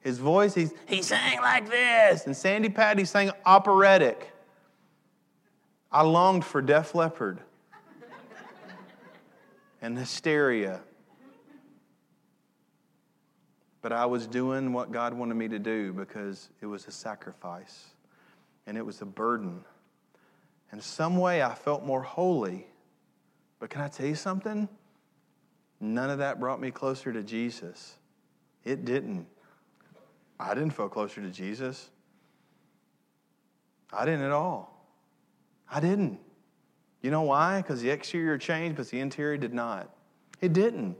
His 0.00 0.18
voice, 0.18 0.54
he's, 0.54 0.72
he 0.86 1.02
sang 1.02 1.40
like 1.40 1.68
this. 1.68 2.26
And 2.26 2.36
Sandi 2.36 2.68
Patty 2.68 3.04
sang 3.04 3.30
operatic. 3.44 4.32
I 5.90 6.02
longed 6.02 6.44
for 6.44 6.62
Def 6.62 6.94
Leppard 6.94 7.40
and 9.80 9.98
hysteria. 9.98 10.80
But 13.80 13.92
I 13.92 14.06
was 14.06 14.26
doing 14.26 14.72
what 14.72 14.90
God 14.90 15.14
wanted 15.14 15.34
me 15.34 15.48
to 15.48 15.58
do 15.58 15.92
because 15.92 16.50
it 16.60 16.66
was 16.66 16.86
a 16.86 16.90
sacrifice 16.90 17.86
and 18.66 18.76
it 18.76 18.84
was 18.84 19.00
a 19.02 19.06
burden. 19.06 19.64
In 20.72 20.80
some 20.80 21.16
way, 21.16 21.42
I 21.42 21.54
felt 21.54 21.84
more 21.84 22.02
holy. 22.02 22.66
But 23.60 23.70
can 23.70 23.80
I 23.80 23.88
tell 23.88 24.06
you 24.06 24.14
something? 24.14 24.68
None 25.80 26.10
of 26.10 26.18
that 26.18 26.40
brought 26.40 26.60
me 26.60 26.70
closer 26.70 27.12
to 27.12 27.22
Jesus. 27.22 27.94
It 28.64 28.84
didn't. 28.84 29.26
I 30.38 30.54
didn't 30.54 30.70
feel 30.70 30.88
closer 30.88 31.22
to 31.22 31.30
Jesus. 31.30 31.90
I 33.92 34.04
didn't 34.04 34.22
at 34.22 34.32
all. 34.32 34.86
I 35.70 35.80
didn't. 35.80 36.18
You 37.02 37.10
know 37.10 37.22
why? 37.22 37.62
Because 37.62 37.80
the 37.80 37.90
exterior 37.90 38.38
changed, 38.38 38.76
but 38.76 38.88
the 38.88 39.00
interior 39.00 39.36
did 39.36 39.54
not. 39.54 39.90
It 40.40 40.52
didn't. 40.52 40.96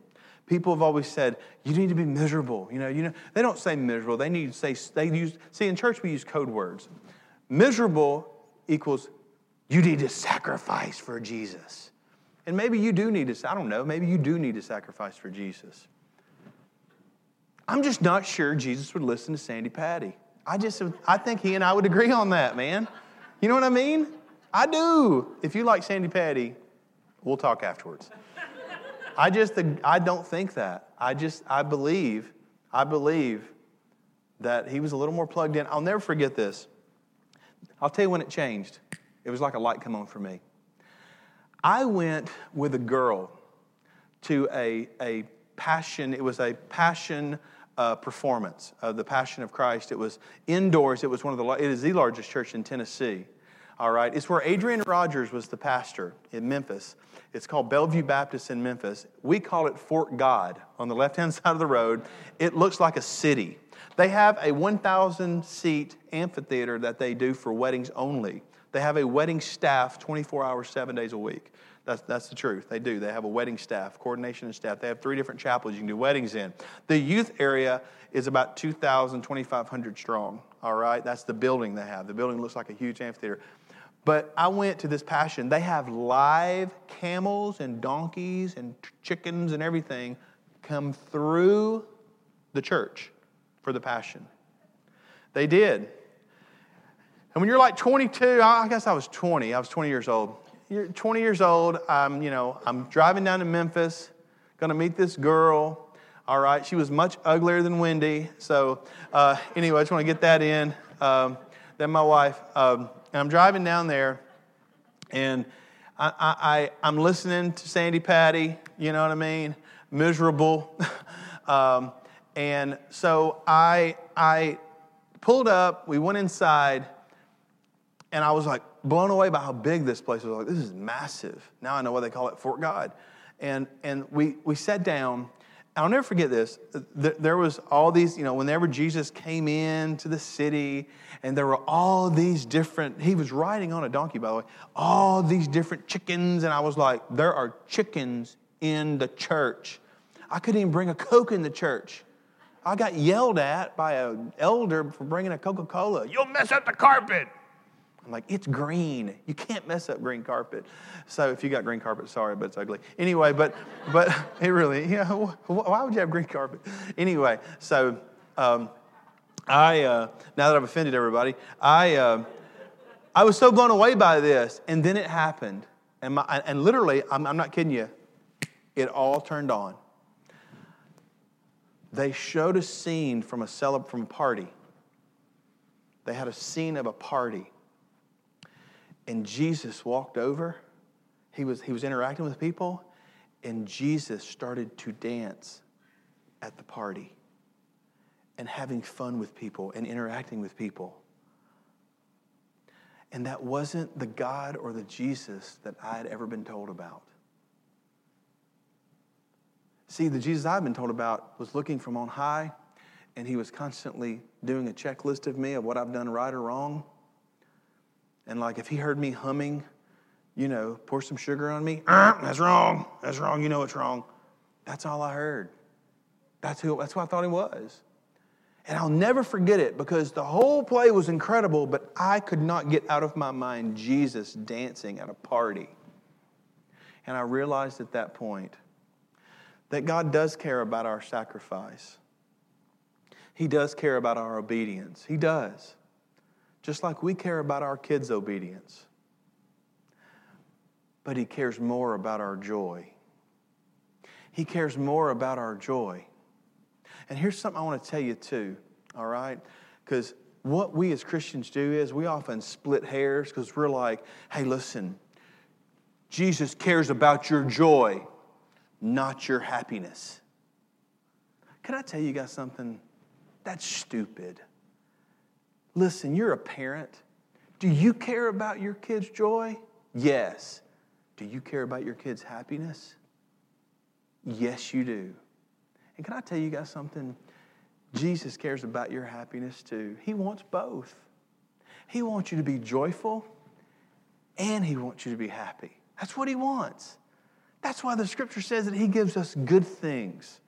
People 0.46 0.72
have 0.74 0.82
always 0.82 1.06
said, 1.06 1.36
you 1.64 1.74
need 1.74 1.90
to 1.90 1.94
be 1.94 2.04
miserable. 2.04 2.68
You 2.72 2.78
know, 2.78 2.88
you 2.88 3.02
know, 3.02 3.12
they 3.34 3.42
don't 3.42 3.58
say 3.58 3.76
miserable. 3.76 4.16
They 4.16 4.30
need 4.30 4.52
to 4.52 4.58
say, 4.58 4.74
they 4.94 5.14
use, 5.14 5.36
see, 5.50 5.66
in 5.66 5.76
church 5.76 6.02
we 6.02 6.10
use 6.10 6.24
code 6.24 6.48
words. 6.48 6.88
Miserable 7.48 8.32
equals 8.66 9.08
you 9.68 9.82
need 9.82 9.98
to 9.98 10.08
sacrifice 10.08 10.98
for 10.98 11.20
Jesus. 11.20 11.90
And 12.46 12.56
maybe 12.56 12.78
you 12.78 12.92
do 12.92 13.10
need 13.10 13.34
to, 13.34 13.50
I 13.50 13.54
don't 13.54 13.68
know, 13.68 13.84
maybe 13.84 14.06
you 14.06 14.16
do 14.16 14.38
need 14.38 14.54
to 14.54 14.62
sacrifice 14.62 15.16
for 15.16 15.28
Jesus. 15.28 15.86
I'm 17.66 17.82
just 17.82 18.00
not 18.00 18.24
sure 18.24 18.54
Jesus 18.54 18.94
would 18.94 19.02
listen 19.02 19.34
to 19.34 19.38
Sandi 19.38 19.68
Patty. 19.68 20.16
I 20.46 20.56
just, 20.56 20.80
I 21.06 21.18
think 21.18 21.42
he 21.42 21.54
and 21.54 21.62
I 21.62 21.74
would 21.74 21.84
agree 21.84 22.10
on 22.10 22.30
that, 22.30 22.56
man. 22.56 22.88
You 23.42 23.48
know 23.48 23.54
what 23.54 23.64
I 23.64 23.68
mean? 23.68 24.06
I 24.52 24.66
do. 24.66 25.36
If 25.42 25.54
you 25.54 25.64
like 25.64 25.82
Sandi 25.82 26.08
Patty, 26.08 26.54
we'll 27.22 27.36
talk 27.36 27.62
afterwards. 27.62 28.10
I 29.16 29.30
just, 29.30 29.54
I 29.82 29.98
don't 29.98 30.26
think 30.26 30.54
that. 30.54 30.90
I 30.98 31.14
just, 31.14 31.42
I 31.48 31.62
believe, 31.62 32.32
I 32.72 32.84
believe 32.84 33.50
that 34.40 34.68
he 34.68 34.80
was 34.80 34.92
a 34.92 34.96
little 34.96 35.14
more 35.14 35.26
plugged 35.26 35.56
in. 35.56 35.66
I'll 35.70 35.80
never 35.80 36.00
forget 36.00 36.36
this. 36.36 36.68
I'll 37.80 37.90
tell 37.90 38.04
you 38.04 38.10
when 38.10 38.20
it 38.20 38.28
changed. 38.28 38.78
It 39.24 39.30
was 39.30 39.40
like 39.40 39.54
a 39.54 39.58
light 39.58 39.80
come 39.80 39.94
on 39.94 40.06
for 40.06 40.20
me. 40.20 40.40
I 41.62 41.84
went 41.84 42.30
with 42.54 42.74
a 42.74 42.78
girl 42.78 43.30
to 44.22 44.48
a, 44.52 44.88
a 45.00 45.24
passion, 45.56 46.14
it 46.14 46.22
was 46.22 46.38
a 46.38 46.54
passion 46.68 47.38
uh, 47.76 47.94
performance 47.94 48.72
of 48.82 48.96
the 48.96 49.04
Passion 49.04 49.42
of 49.42 49.52
Christ. 49.52 49.92
It 49.92 49.98
was 49.98 50.18
indoors. 50.46 51.04
It 51.04 51.10
was 51.10 51.22
one 51.22 51.32
of 51.32 51.38
the, 51.38 51.48
it 51.52 51.70
is 51.70 51.82
the 51.82 51.92
largest 51.92 52.28
church 52.28 52.54
in 52.54 52.64
Tennessee. 52.64 53.24
All 53.80 53.92
right, 53.92 54.12
it's 54.12 54.28
where 54.28 54.42
Adrian 54.42 54.82
Rogers 54.85 55.30
was 55.30 55.47
the 55.47 55.56
pastor 55.56 56.12
in 56.32 56.49
Memphis. 56.49 56.97
It's 57.32 57.47
called 57.47 57.70
Bellevue 57.70 58.02
Baptist 58.02 58.50
in 58.50 58.61
Memphis. 58.61 59.06
We 59.23 59.38
call 59.38 59.68
it 59.68 59.78
Fort 59.78 60.16
God 60.16 60.61
on 60.80 60.88
the 60.88 60.97
left 60.97 61.14
hand 61.14 61.32
side 61.35 61.52
of 61.52 61.61
the 61.61 61.66
road. 61.66 62.02
It 62.40 62.56
looks 62.56 62.80
like 62.80 62.97
a 62.97 63.02
city. 63.02 63.56
They 63.97 64.08
have 64.08 64.37
a 64.42 64.50
1,000 64.50 65.44
seat 65.44 65.94
amphitheater 66.12 66.80
that 66.80 66.99
they 66.99 67.14
do 67.14 67.35
for 67.35 67.52
weddings 67.52 67.90
only. 67.90 68.42
They 68.73 68.80
have 68.80 68.97
a 68.97 69.06
wedding 69.06 69.40
staff 69.40 70.00
24 70.00 70.44
hours, 70.44 70.68
seven 70.68 70.97
days 70.97 71.12
a 71.12 71.18
week. 71.18 71.52
That's, 71.85 72.02
that's 72.02 72.28
the 72.28 72.35
truth. 72.35 72.68
They 72.68 72.80
do. 72.80 72.99
They 73.00 73.12
have 73.12 73.25
a 73.25 73.28
wedding 73.28 73.56
staff, 73.56 73.99
coordination 73.99 74.47
and 74.47 74.54
staff. 74.54 74.80
They 74.80 74.88
have 74.88 75.00
three 75.00 75.16
different 75.16 75.40
chapels 75.40 75.73
you 75.75 75.78
can 75.78 75.87
do 75.87 75.97
weddings 75.97 76.35
in. 76.35 76.52
The 76.87 76.99
youth 76.99 77.32
area 77.38 77.80
is 78.12 78.26
about 78.26 78.56
2,000, 78.56 79.23
2,500 79.23 79.99
strong. 79.99 80.42
All 80.62 80.75
right? 80.75 81.02
That's 81.04 81.23
the 81.23 81.32
building 81.32 81.75
they 81.75 81.87
have. 81.87 82.06
The 82.06 82.14
building 82.14 82.40
looks 82.40 82.56
like 82.56 82.68
a 82.68 82.75
huge 82.75 83.00
amphitheater. 83.00 83.40
But 84.08 84.32
I 84.38 84.48
went 84.48 84.78
to 84.78 84.88
this 84.88 85.02
passion. 85.02 85.50
They 85.50 85.60
have 85.60 85.90
live 85.90 86.74
camels 86.86 87.60
and 87.60 87.78
donkeys 87.78 88.54
and 88.56 88.74
chickens 89.02 89.52
and 89.52 89.62
everything 89.62 90.16
come 90.62 90.94
through 90.94 91.84
the 92.54 92.62
church 92.62 93.12
for 93.60 93.74
the 93.74 93.80
passion. 93.80 94.26
They 95.34 95.46
did. 95.46 95.80
And 97.34 97.42
when 97.42 97.48
you're 97.48 97.58
like 97.58 97.76
22, 97.76 98.40
I 98.42 98.66
guess 98.68 98.86
I 98.86 98.94
was 98.94 99.08
20. 99.08 99.52
I 99.52 99.58
was 99.58 99.68
20 99.68 99.90
years 99.90 100.08
old 100.08 100.38
you're 100.70 100.86
20 100.86 101.20
years 101.20 101.40
old. 101.40 101.78
I'm, 101.88 102.22
you 102.22 102.30
know, 102.30 102.60
I'm 102.66 102.84
driving 102.84 103.24
down 103.24 103.38
to 103.38 103.44
Memphis, 103.44 104.10
to 104.60 104.68
meet 104.72 104.96
this 104.96 105.16
girl. 105.16 105.88
All 106.26 106.40
right, 106.40 106.64
she 106.64 106.76
was 106.76 106.90
much 106.90 107.16
uglier 107.24 107.62
than 107.62 107.78
Wendy. 107.78 108.28
So, 108.38 108.80
uh, 109.12 109.36
anyway, 109.56 109.80
I 109.80 109.82
just 109.82 109.92
want 109.92 110.00
to 110.00 110.12
get 110.12 110.20
that 110.20 110.42
in. 110.42 110.74
Um, 111.00 111.38
then 111.78 111.90
my 111.90 112.02
wife, 112.02 112.38
um, 112.54 112.90
and 113.18 113.25
I'm 113.25 113.30
driving 113.30 113.64
down 113.64 113.88
there, 113.88 114.20
and 115.10 115.44
I, 115.98 116.12
I, 116.18 116.70
I'm 116.84 116.98
listening 116.98 117.52
to 117.52 117.68
Sandi 117.68 117.98
Patty, 117.98 118.56
you 118.78 118.92
know 118.92 119.02
what 119.02 119.10
I 119.10 119.16
mean? 119.16 119.56
Miserable. 119.90 120.72
um, 121.48 121.90
and 122.37 122.78
so 122.90 123.42
I, 123.44 123.96
I 124.16 124.58
pulled 125.20 125.48
up, 125.48 125.88
we 125.88 125.98
went 125.98 126.16
inside, 126.16 126.87
and 128.12 128.22
I 128.22 128.30
was 128.30 128.46
like, 128.46 128.62
blown 128.84 129.10
away 129.10 129.30
by 129.30 129.40
how 129.40 129.52
big 129.52 129.84
this 129.84 130.00
place 130.00 130.22
was. 130.22 130.38
Like, 130.38 130.46
this 130.46 130.64
is 130.64 130.72
massive. 130.72 131.50
Now 131.60 131.75
I 131.75 131.82
know 131.82 131.90
why 131.90 131.98
they 131.98 132.10
call 132.10 132.28
it 132.28 132.38
Fort 132.38 132.60
God. 132.60 132.92
And, 133.40 133.66
and 133.82 134.04
we, 134.12 134.37
we 134.44 134.54
sat 134.54 134.84
down. 134.84 135.28
I'll 135.78 135.88
never 135.88 136.02
forget 136.02 136.28
this. 136.28 136.58
There 136.94 137.37
was 137.37 137.61
all 137.70 137.92
these, 137.92 138.18
you 138.18 138.25
know, 138.25 138.35
whenever 138.35 138.66
Jesus 138.66 139.11
came 139.11 139.47
into 139.47 140.08
the 140.08 140.18
city, 140.18 140.88
and 141.23 141.37
there 141.37 141.47
were 141.47 141.62
all 141.68 142.11
these 142.11 142.44
different, 142.44 143.00
he 143.00 143.14
was 143.14 143.30
riding 143.32 143.73
on 143.73 143.85
a 143.85 143.88
donkey, 143.88 144.18
by 144.18 144.28
the 144.28 144.35
way, 144.37 144.42
all 144.75 145.23
these 145.23 145.47
different 145.47 145.87
chickens. 145.87 146.42
And 146.44 146.52
I 146.52 146.61
was 146.61 146.76
like, 146.76 147.02
there 147.11 147.32
are 147.32 147.54
chickens 147.68 148.37
in 148.61 148.99
the 148.99 149.08
church. 149.08 149.80
I 150.30 150.40
couldn't 150.40 150.61
even 150.61 150.73
bring 150.73 150.90
a 150.90 150.94
Coke 150.94 151.32
in 151.32 151.42
the 151.42 151.50
church. 151.50 152.04
I 152.66 152.75
got 152.75 152.94
yelled 152.94 153.38
at 153.38 153.76
by 153.76 153.94
an 153.94 154.32
elder 154.38 154.90
for 154.90 155.04
bringing 155.04 155.32
a 155.32 155.38
Coca 155.38 155.64
Cola. 155.64 156.06
You'll 156.06 156.26
mess 156.26 156.52
up 156.52 156.66
the 156.66 156.73
carpet. 156.73 157.28
I'm 158.08 158.12
like, 158.12 158.24
it's 158.26 158.46
green. 158.46 159.14
You 159.26 159.34
can't 159.34 159.68
mess 159.68 159.90
up 159.90 160.00
green 160.02 160.22
carpet. 160.22 160.64
So 161.08 161.30
if 161.30 161.44
you 161.44 161.50
got 161.50 161.62
green 161.62 161.78
carpet, 161.78 162.08
sorry, 162.08 162.36
but 162.36 162.46
it's 162.46 162.56
ugly. 162.56 162.78
Anyway, 162.98 163.34
but 163.34 163.54
but 163.92 164.08
it 164.40 164.48
really, 164.48 164.84
you 164.84 164.96
know, 164.96 165.36
why 165.46 165.82
would 165.84 165.92
you 165.92 166.00
have 166.00 166.08
green 166.08 166.24
carpet? 166.24 166.60
Anyway, 166.96 167.38
so 167.58 167.98
um, 168.38 168.70
I 169.46 169.82
uh, 169.82 170.08
now 170.38 170.48
that 170.48 170.56
I've 170.56 170.62
offended 170.62 170.94
everybody, 170.94 171.34
I 171.60 171.96
uh, 171.96 172.24
I 173.14 173.24
was 173.24 173.36
so 173.36 173.52
blown 173.52 173.70
away 173.70 173.94
by 173.94 174.20
this, 174.20 174.62
and 174.66 174.82
then 174.82 174.96
it 174.96 175.06
happened, 175.06 175.66
and 176.00 176.14
my, 176.14 176.42
and 176.46 176.64
literally, 176.64 177.02
I'm, 177.12 177.26
I'm 177.26 177.36
not 177.36 177.52
kidding 177.52 177.72
you, 177.72 177.90
it 178.74 178.88
all 178.88 179.20
turned 179.20 179.50
on. 179.50 179.74
They 181.92 182.12
showed 182.12 182.56
a 182.56 182.62
scene 182.62 183.20
from 183.20 183.42
a 183.42 183.46
celeb 183.46 183.86
from 183.86 184.00
a 184.00 184.06
party. 184.06 184.48
They 186.06 186.14
had 186.14 186.26
a 186.26 186.32
scene 186.32 186.78
of 186.78 186.86
a 186.86 186.92
party 186.92 187.50
and 189.08 189.24
Jesus 189.24 189.84
walked 189.86 190.18
over. 190.18 190.54
He 191.32 191.44
was, 191.44 191.62
he 191.62 191.72
was 191.72 191.82
interacting 191.82 192.26
with 192.26 192.38
people, 192.38 192.84
and 193.42 193.66
Jesus 193.66 194.22
started 194.22 194.76
to 194.78 194.92
dance 194.92 195.62
at 196.42 196.56
the 196.56 196.62
party 196.62 197.16
and 198.36 198.46
having 198.46 198.82
fun 198.82 199.18
with 199.18 199.34
people 199.34 199.72
and 199.74 199.86
interacting 199.86 200.40
with 200.40 200.56
people. 200.56 201.00
And 203.10 203.24
that 203.24 203.42
wasn't 203.42 203.98
the 203.98 204.06
God 204.06 204.56
or 204.56 204.72
the 204.74 204.82
Jesus 204.82 205.58
that 205.62 205.74
I 205.82 205.96
had 205.96 206.06
ever 206.06 206.26
been 206.26 206.44
told 206.44 206.68
about. 206.68 207.02
See, 209.86 210.08
the 210.08 210.18
Jesus 210.18 210.44
I've 210.44 210.62
been 210.62 210.74
told 210.74 210.90
about 210.90 211.40
was 211.40 211.54
looking 211.54 211.78
from 211.78 211.96
on 211.96 212.08
high, 212.08 212.52
and 213.16 213.26
he 213.26 213.36
was 213.36 213.50
constantly 213.50 214.20
doing 214.44 214.68
a 214.68 214.72
checklist 214.72 215.26
of 215.26 215.38
me 215.38 215.54
of 215.54 215.64
what 215.64 215.78
I've 215.78 215.94
done 215.94 216.10
right 216.10 216.32
or 216.34 216.42
wrong. 216.42 216.84
And 218.28 218.38
like 218.38 218.58
if 218.58 218.68
he 218.68 218.76
heard 218.76 218.99
me 218.99 219.11
humming, 219.11 219.64
you 220.37 220.47
know, 220.49 220.78
pour 220.87 221.02
some 221.02 221.16
sugar 221.16 221.50
on 221.50 221.64
me, 221.64 221.82
uh, 221.87 222.20
that's 222.20 222.38
wrong. 222.38 222.85
That's 223.02 223.18
wrong. 223.18 223.42
You 223.42 223.49
know 223.49 223.62
it's 223.62 223.75
wrong. 223.75 224.04
That's 224.66 224.87
all 224.87 225.02
I 225.02 225.14
heard. 225.14 225.49
That's 226.42 226.61
who 226.61 226.76
that's 226.78 226.92
who 226.92 227.00
I 227.00 227.06
thought 227.06 227.23
he 227.25 227.28
was. 227.28 227.80
And 228.68 228.76
I'll 228.76 228.90
never 228.90 229.23
forget 229.23 229.61
it 229.61 229.78
because 229.78 230.12
the 230.12 230.23
whole 230.23 230.62
play 230.62 230.90
was 230.90 231.08
incredible, 231.08 231.66
but 231.66 231.90
I 231.97 232.20
could 232.20 232.42
not 232.42 232.68
get 232.68 232.85
out 232.90 233.02
of 233.02 233.16
my 233.16 233.30
mind 233.30 233.78
Jesus 233.78 234.35
dancing 234.35 235.00
at 235.00 235.08
a 235.08 235.14
party. 235.14 235.70
And 237.06 237.16
I 237.16 237.23
realized 237.23 237.80
at 237.80 237.92
that 237.92 238.12
point 238.12 238.52
that 239.70 239.87
God 239.87 240.12
does 240.12 240.37
care 240.37 240.61
about 240.61 240.85
our 240.85 241.00
sacrifice. 241.00 241.97
He 243.32 243.49
does 243.49 243.75
care 243.75 243.97
about 243.97 244.18
our 244.18 244.37
obedience. 244.37 245.02
He 245.08 245.16
does 245.16 245.75
just 246.68 246.82
like 246.82 247.02
we 247.02 247.14
care 247.14 247.38
about 247.38 247.62
our 247.62 247.78
kids' 247.78 248.10
obedience. 248.10 248.84
but 251.02 251.16
He 251.16 251.25
cares 251.25 251.58
more 251.58 251.94
about 251.94 252.20
our 252.20 252.37
joy. 252.37 252.92
He 254.32 254.44
cares 254.44 254.76
more 254.76 255.08
about 255.08 255.38
our 255.38 255.54
joy. 255.54 256.04
And 257.08 257.18
here's 257.18 257.38
something 257.38 257.58
I 257.58 257.64
want 257.64 257.82
to 257.82 257.90
tell 257.90 258.00
you 258.00 258.14
too, 258.14 258.54
all 258.94 259.06
right? 259.06 259.40
Because 259.82 260.12
what 260.42 260.76
we 260.76 260.92
as 260.92 261.02
Christians 261.02 261.48
do 261.48 261.72
is 261.72 261.94
we 261.94 262.04
often 262.04 262.42
split 262.42 262.84
hairs 262.84 263.28
because 263.30 263.56
we're 263.56 263.70
like, 263.70 264.04
hey, 264.30 264.44
listen, 264.44 264.98
Jesus 266.10 266.54
cares 266.54 266.90
about 266.90 267.30
your 267.30 267.44
joy, 267.44 268.06
not 268.82 269.26
your 269.26 269.40
happiness. 269.40 270.20
Can 271.62 271.76
I 271.76 271.80
tell 271.80 272.00
you 272.00 272.12
guys 272.12 272.30
something? 272.30 272.78
That's 273.42 273.64
stupid. 273.64 274.42
Listen, 275.78 276.16
you're 276.16 276.32
a 276.32 276.38
parent. 276.38 277.02
Do 277.61 277.68
you 277.68 277.94
care 277.94 278.26
about 278.26 278.61
your 278.61 278.75
kids' 278.75 279.08
joy? 279.11 279.56
Yes. 279.94 280.61
Do 281.16 281.25
you 281.25 281.40
care 281.40 281.62
about 281.62 281.85
your 281.85 281.94
kids' 281.94 282.20
happiness? 282.20 282.97
Yes, 284.25 284.75
you 284.75 284.82
do. 284.82 285.14
And 285.97 286.04
can 286.04 286.14
I 286.14 286.20
tell 286.20 286.37
you 286.37 286.50
guys 286.50 286.68
something? 286.68 287.14
Jesus 287.94 288.37
cares 288.37 288.64
about 288.64 288.90
your 288.90 289.04
happiness 289.04 289.62
too. 289.62 289.97
He 290.02 290.14
wants 290.14 290.42
both. 290.50 290.97
He 291.87 292.02
wants 292.02 292.32
you 292.32 292.38
to 292.38 292.44
be 292.44 292.58
joyful 292.58 293.25
and 294.37 294.64
He 294.64 294.76
wants 294.76 295.06
you 295.06 295.12
to 295.12 295.18
be 295.18 295.28
happy. 295.28 295.70
That's 296.00 296.16
what 296.16 296.26
He 296.26 296.35
wants. 296.35 296.97
That's 297.62 297.85
why 297.85 297.94
the 297.94 298.06
scripture 298.06 298.42
says 298.42 298.64
that 298.64 298.75
He 298.75 298.88
gives 298.88 299.16
us 299.16 299.37
good 299.37 299.64
things. 299.64 300.40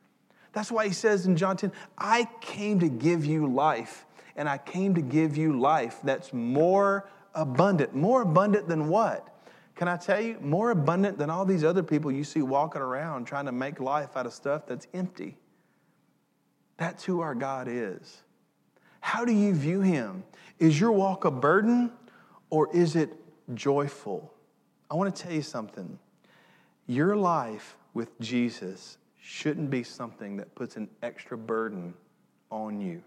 That's 0.53 0.73
why 0.73 0.89
He 0.89 0.93
says 0.93 1.27
in 1.27 1.37
John 1.37 1.57
10, 1.57 1.71
I 1.97 2.29
came 2.41 2.81
to 2.81 2.89
give 2.89 3.25
you 3.25 3.47
life, 3.47 4.07
and 4.41 4.49
I 4.49 4.57
came 4.57 4.95
to 4.95 5.03
give 5.03 5.37
you 5.37 5.61
life 5.61 5.99
that's 6.03 6.33
more 6.33 7.07
abundant. 7.35 7.95
More 7.95 8.23
abundant 8.23 8.69
than 8.69 8.89
what? 8.89 9.29
Can 9.75 9.87
I 9.87 9.99
tell 9.99 10.19
you? 10.19 10.39
More 10.41 10.71
abundant 10.71 11.19
than 11.19 11.29
all 11.29 11.45
these 11.45 11.63
other 11.63 11.83
people 11.83 12.11
you 12.11 12.25
see 12.25 12.41
walking 12.41 12.81
around 12.81 13.27
trying 13.27 13.45
to 13.45 13.53
make 13.53 13.81
life 13.81 14.17
out 14.17 14.25
of 14.25 14.33
stuff 14.33 14.67
that's 14.67 14.87
empty. 14.95 15.37
That's 16.79 17.05
who 17.05 17.21
our 17.21 17.35
God 17.35 17.69
is. 17.69 18.23
How 19.01 19.27
do 19.27 19.33
you 19.33 19.53
view 19.53 19.83
Him? 19.83 20.25
Is 20.59 20.81
your 20.81 20.93
walk 20.93 21.27
a 21.27 21.31
burden 21.31 21.93
or 22.49 22.75
is 22.75 22.97
it 22.97 23.13
joyful? 23.53 24.33
I 24.91 24.95
want 24.95 25.15
to 25.15 25.23
tell 25.23 25.33
you 25.33 25.43
something. 25.43 25.99
Your 26.87 27.15
life 27.15 27.77
with 27.93 28.19
Jesus 28.21 28.97
shouldn't 29.21 29.69
be 29.69 29.83
something 29.83 30.39
that 30.39 30.55
puts 30.55 30.77
an 30.77 30.89
extra 31.03 31.37
burden 31.37 31.93
on 32.51 32.81
you. 32.81 33.03